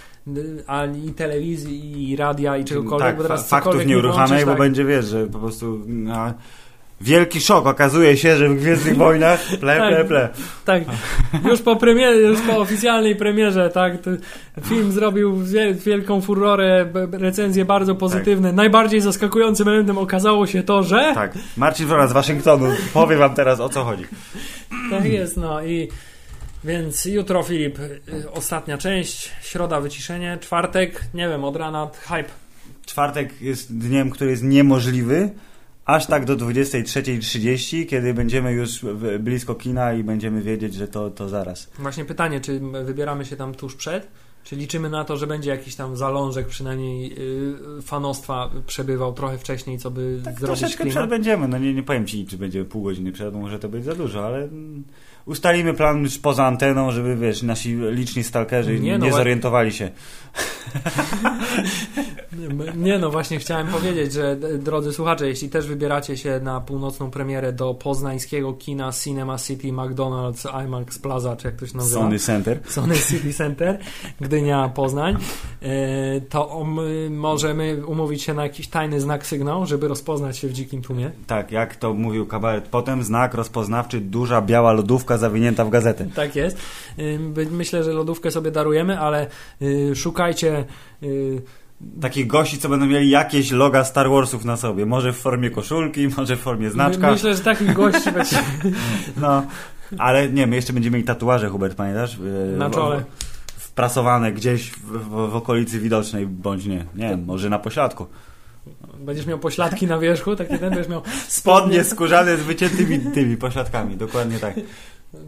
[0.67, 4.59] Ani telewizji, i radia, i czegokolwiek, tak, bo teraz fa- faktów nie uruchamiaj, bo tak.
[4.59, 5.83] będzie, wiesz, że po prostu...
[5.87, 6.35] No,
[7.01, 9.89] wielki szok, okazuje się, że w Gwiezdnych Wojnach ple, Tak.
[9.95, 10.29] ple, ple.
[10.65, 10.83] Tak,
[11.51, 13.93] już po premierze, już po oficjalnej premierze, tak,
[14.65, 18.53] film zrobił wie- wielką furorę, recenzje bardzo pozytywne.
[18.53, 23.61] Najbardziej zaskakującym elementem okazało się to, że Tak, Marcin Wrona z Waszyngtonu powie wam teraz
[23.61, 24.05] o co chodzi.
[24.91, 25.89] tak jest, no i
[26.65, 28.01] więc jutro Filip, y,
[28.33, 32.31] ostatnia część, środa wyciszenie, czwartek, nie wiem, od rana hype.
[32.87, 35.31] Czwartek jest dniem, który jest niemożliwy,
[35.85, 38.85] aż tak do 23.30, kiedy będziemy już
[39.21, 41.71] blisko kina i będziemy wiedzieć, że to, to zaraz.
[41.79, 44.09] Właśnie pytanie, czy wybieramy się tam tuż przed?
[44.45, 47.13] Czy liczymy na to, że będzie jakiś tam zalążek przynajmniej
[47.79, 50.99] y, fanostwa przebywał trochę wcześniej, co by Tak zrobić troszeczkę klimat?
[50.99, 53.85] przed będziemy, no nie, nie powiem Ci, czy będzie pół godziny przed, może to być
[53.85, 54.85] za dużo, ale mm,
[55.27, 59.91] ustalimy plan już poza anteną, żeby, wiesz, nasi liczni stalkerzy Nie, nie, no, zorientowali się.
[62.77, 67.53] Nie no, właśnie chciałem powiedzieć, że drodzy słuchacze, jeśli też wybieracie się na północną premierę
[67.53, 72.01] do poznańskiego kina Cinema City McDonald's IMAX Plaza, czy jak to się nazywa?
[72.01, 72.61] Sony Center.
[72.69, 73.79] Sony City Center,
[74.21, 75.17] Gdynia, Poznań,
[75.63, 76.65] e, to
[77.11, 81.11] możemy umówić się na jakiś tajny znak sygnał, żeby rozpoznać się w dzikim tłumie.
[81.27, 82.69] Tak, jak to mówił kabaret.
[82.69, 86.07] Potem znak rozpoznawczy, duża biała lodówka zawinięta w gazetę.
[86.15, 86.59] Tak jest.
[86.99, 87.19] Y,
[87.51, 89.27] Myślę, że lodówkę sobie darujemy, ale
[89.63, 90.65] y, szukajcie
[91.03, 91.43] y,
[92.01, 94.87] Takich gości, co będą mieli jakieś loga Star Warsów na sobie.
[94.87, 97.07] Może w formie koszulki, może w formie znaczka.
[97.07, 98.37] My, myślę, że takich gości będzie
[99.17, 99.47] No,
[99.99, 102.19] ale nie, my jeszcze będziemy mieli tatuaże, Hubert, pamiętasz?
[102.19, 103.05] Yy, na czole.
[103.57, 106.85] Wprasowane gdzieś w, w, w okolicy widocznej, bądź nie.
[106.95, 108.07] Nie wiem, może na pośladku.
[108.99, 113.97] Będziesz miał pośladki na wierzchu, tak ten będziesz miał Spodnie skórzane z wyciętymi tymi pośladkami,
[113.97, 114.55] dokładnie tak.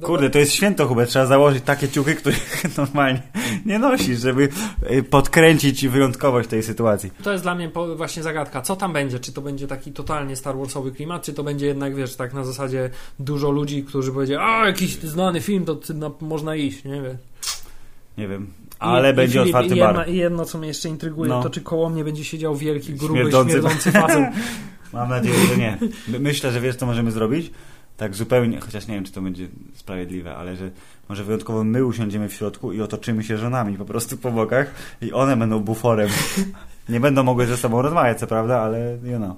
[0.02, 3.22] Kurde, to jest święto, Hubert, trzeba założyć takie ciuchy, których normalnie
[3.66, 4.48] nie nosisz, żeby
[4.90, 7.10] y, podkręcić wyjątkowość tej sytuacji.
[7.22, 8.62] To jest dla mnie właśnie zagadka.
[8.62, 9.18] Co tam będzie?
[9.20, 12.44] Czy to będzie taki totalnie Star Warsowy klimat, czy to będzie jednak, wiesz, tak na
[12.44, 17.16] zasadzie dużo ludzi, którzy powiedzieli, a jakiś znany film, to na, można iść, nie wiem.
[18.18, 18.46] Nie wiem,
[18.78, 20.08] ale I, będzie i Filip, otwarty i bar.
[20.08, 21.42] I jedno, co mnie jeszcze intryguje, No.
[21.42, 24.24] to czy koło mnie będzie siedział wielki, gruby, Śmierdzący- śmierdzący facet.
[24.92, 25.78] Mam nadzieję, że nie.
[26.08, 27.50] My- Myślę, że wiesz, co możemy zrobić?
[27.96, 30.70] Tak zupełnie, chociaż nie wiem, czy to będzie sprawiedliwe, ale że
[31.08, 35.12] może wyjątkowo my usiądziemy w środku i otoczymy się żonami po prostu po bokach i
[35.12, 36.08] one będą buforem.
[36.88, 39.36] Nie będą mogły ze sobą rozmawiać, co prawda, ale you know.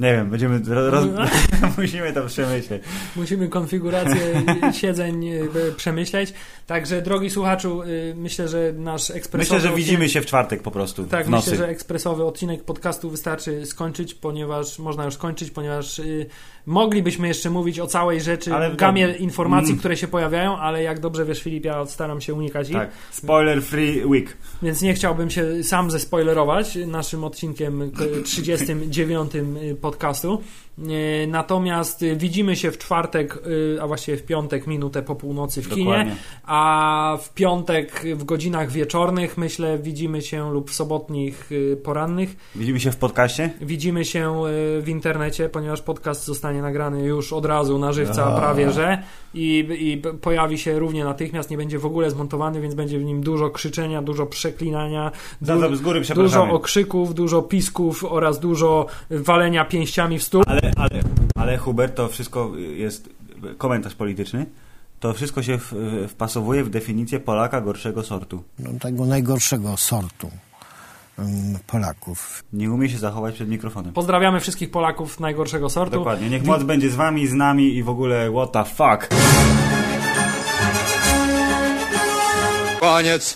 [0.00, 0.60] Nie wiem, będziemy.
[0.68, 1.06] Ro, roz...
[1.78, 2.82] musimy to przemyśleć.
[3.16, 4.42] Musimy konfigurację
[4.80, 6.32] siedzeń y, przemyśleć.
[6.66, 9.54] Także, drogi słuchaczu, y, myślę, że nasz ekspresowy.
[9.56, 11.04] Myślę, że widzimy się w czwartek po prostu.
[11.04, 16.26] Tak, myślę, że ekspresowy odcinek podcastu wystarczy skończyć, ponieważ można już skończyć, ponieważ y,
[16.66, 19.78] moglibyśmy jeszcze mówić o całej rzeczy, Ale- gamie informacji, Mm.
[19.78, 22.76] które się pojawiają, ale jak dobrze wiesz, Filip, ja staram się unikać ich.
[22.76, 22.90] Tak.
[23.10, 24.36] Spoiler free week.
[24.62, 29.32] Więc nie chciałbym się sam zespoilerować naszym odcinkiem k- 39
[29.74, 30.42] podcastu.
[30.80, 33.38] E, Natomiast e, widzimy się w czwartek,
[33.76, 36.16] e, a właściwie w piątek, minutę po północy w kinie, Dokładnie.
[36.44, 42.36] a w piątek w godzinach wieczornych, myślę, widzimy się lub w sobotnich e, porannych.
[42.54, 43.50] Widzimy się w podcaście.
[43.60, 44.42] Widzimy się
[44.80, 48.38] w internecie, ponieważ podcast zostanie nagrany już od razu na żywca A.
[48.40, 49.02] prawie, że
[49.34, 53.22] i, i pojawi się równie natychmiast, nie będzie w ogóle zmontowany, więc będzie w nim
[53.22, 55.10] dużo krzyczenia, dużo przeklinania,
[55.40, 60.42] du- z góry dużo okrzyków, dużo pisków oraz dużo walenia pięściami w stół.
[60.46, 61.02] Ale, ale,
[61.34, 63.08] ale Hubert, to wszystko jest
[63.58, 64.46] komentarz polityczny.
[65.00, 65.74] To wszystko się w,
[66.08, 68.42] wpasowuje w definicję Polaka gorszego sortu.
[68.58, 70.30] no, tego najgorszego sortu
[71.18, 72.44] mm, Polaków.
[72.52, 73.92] Nie umie się zachować przed mikrofonem.
[73.92, 75.96] Pozdrawiamy wszystkich Polaków najgorszego sortu.
[75.96, 76.30] Dokładnie.
[76.30, 79.08] Niech moc będzie z wami, z nami i w ogóle what the fuck.
[82.80, 83.24] Koniec.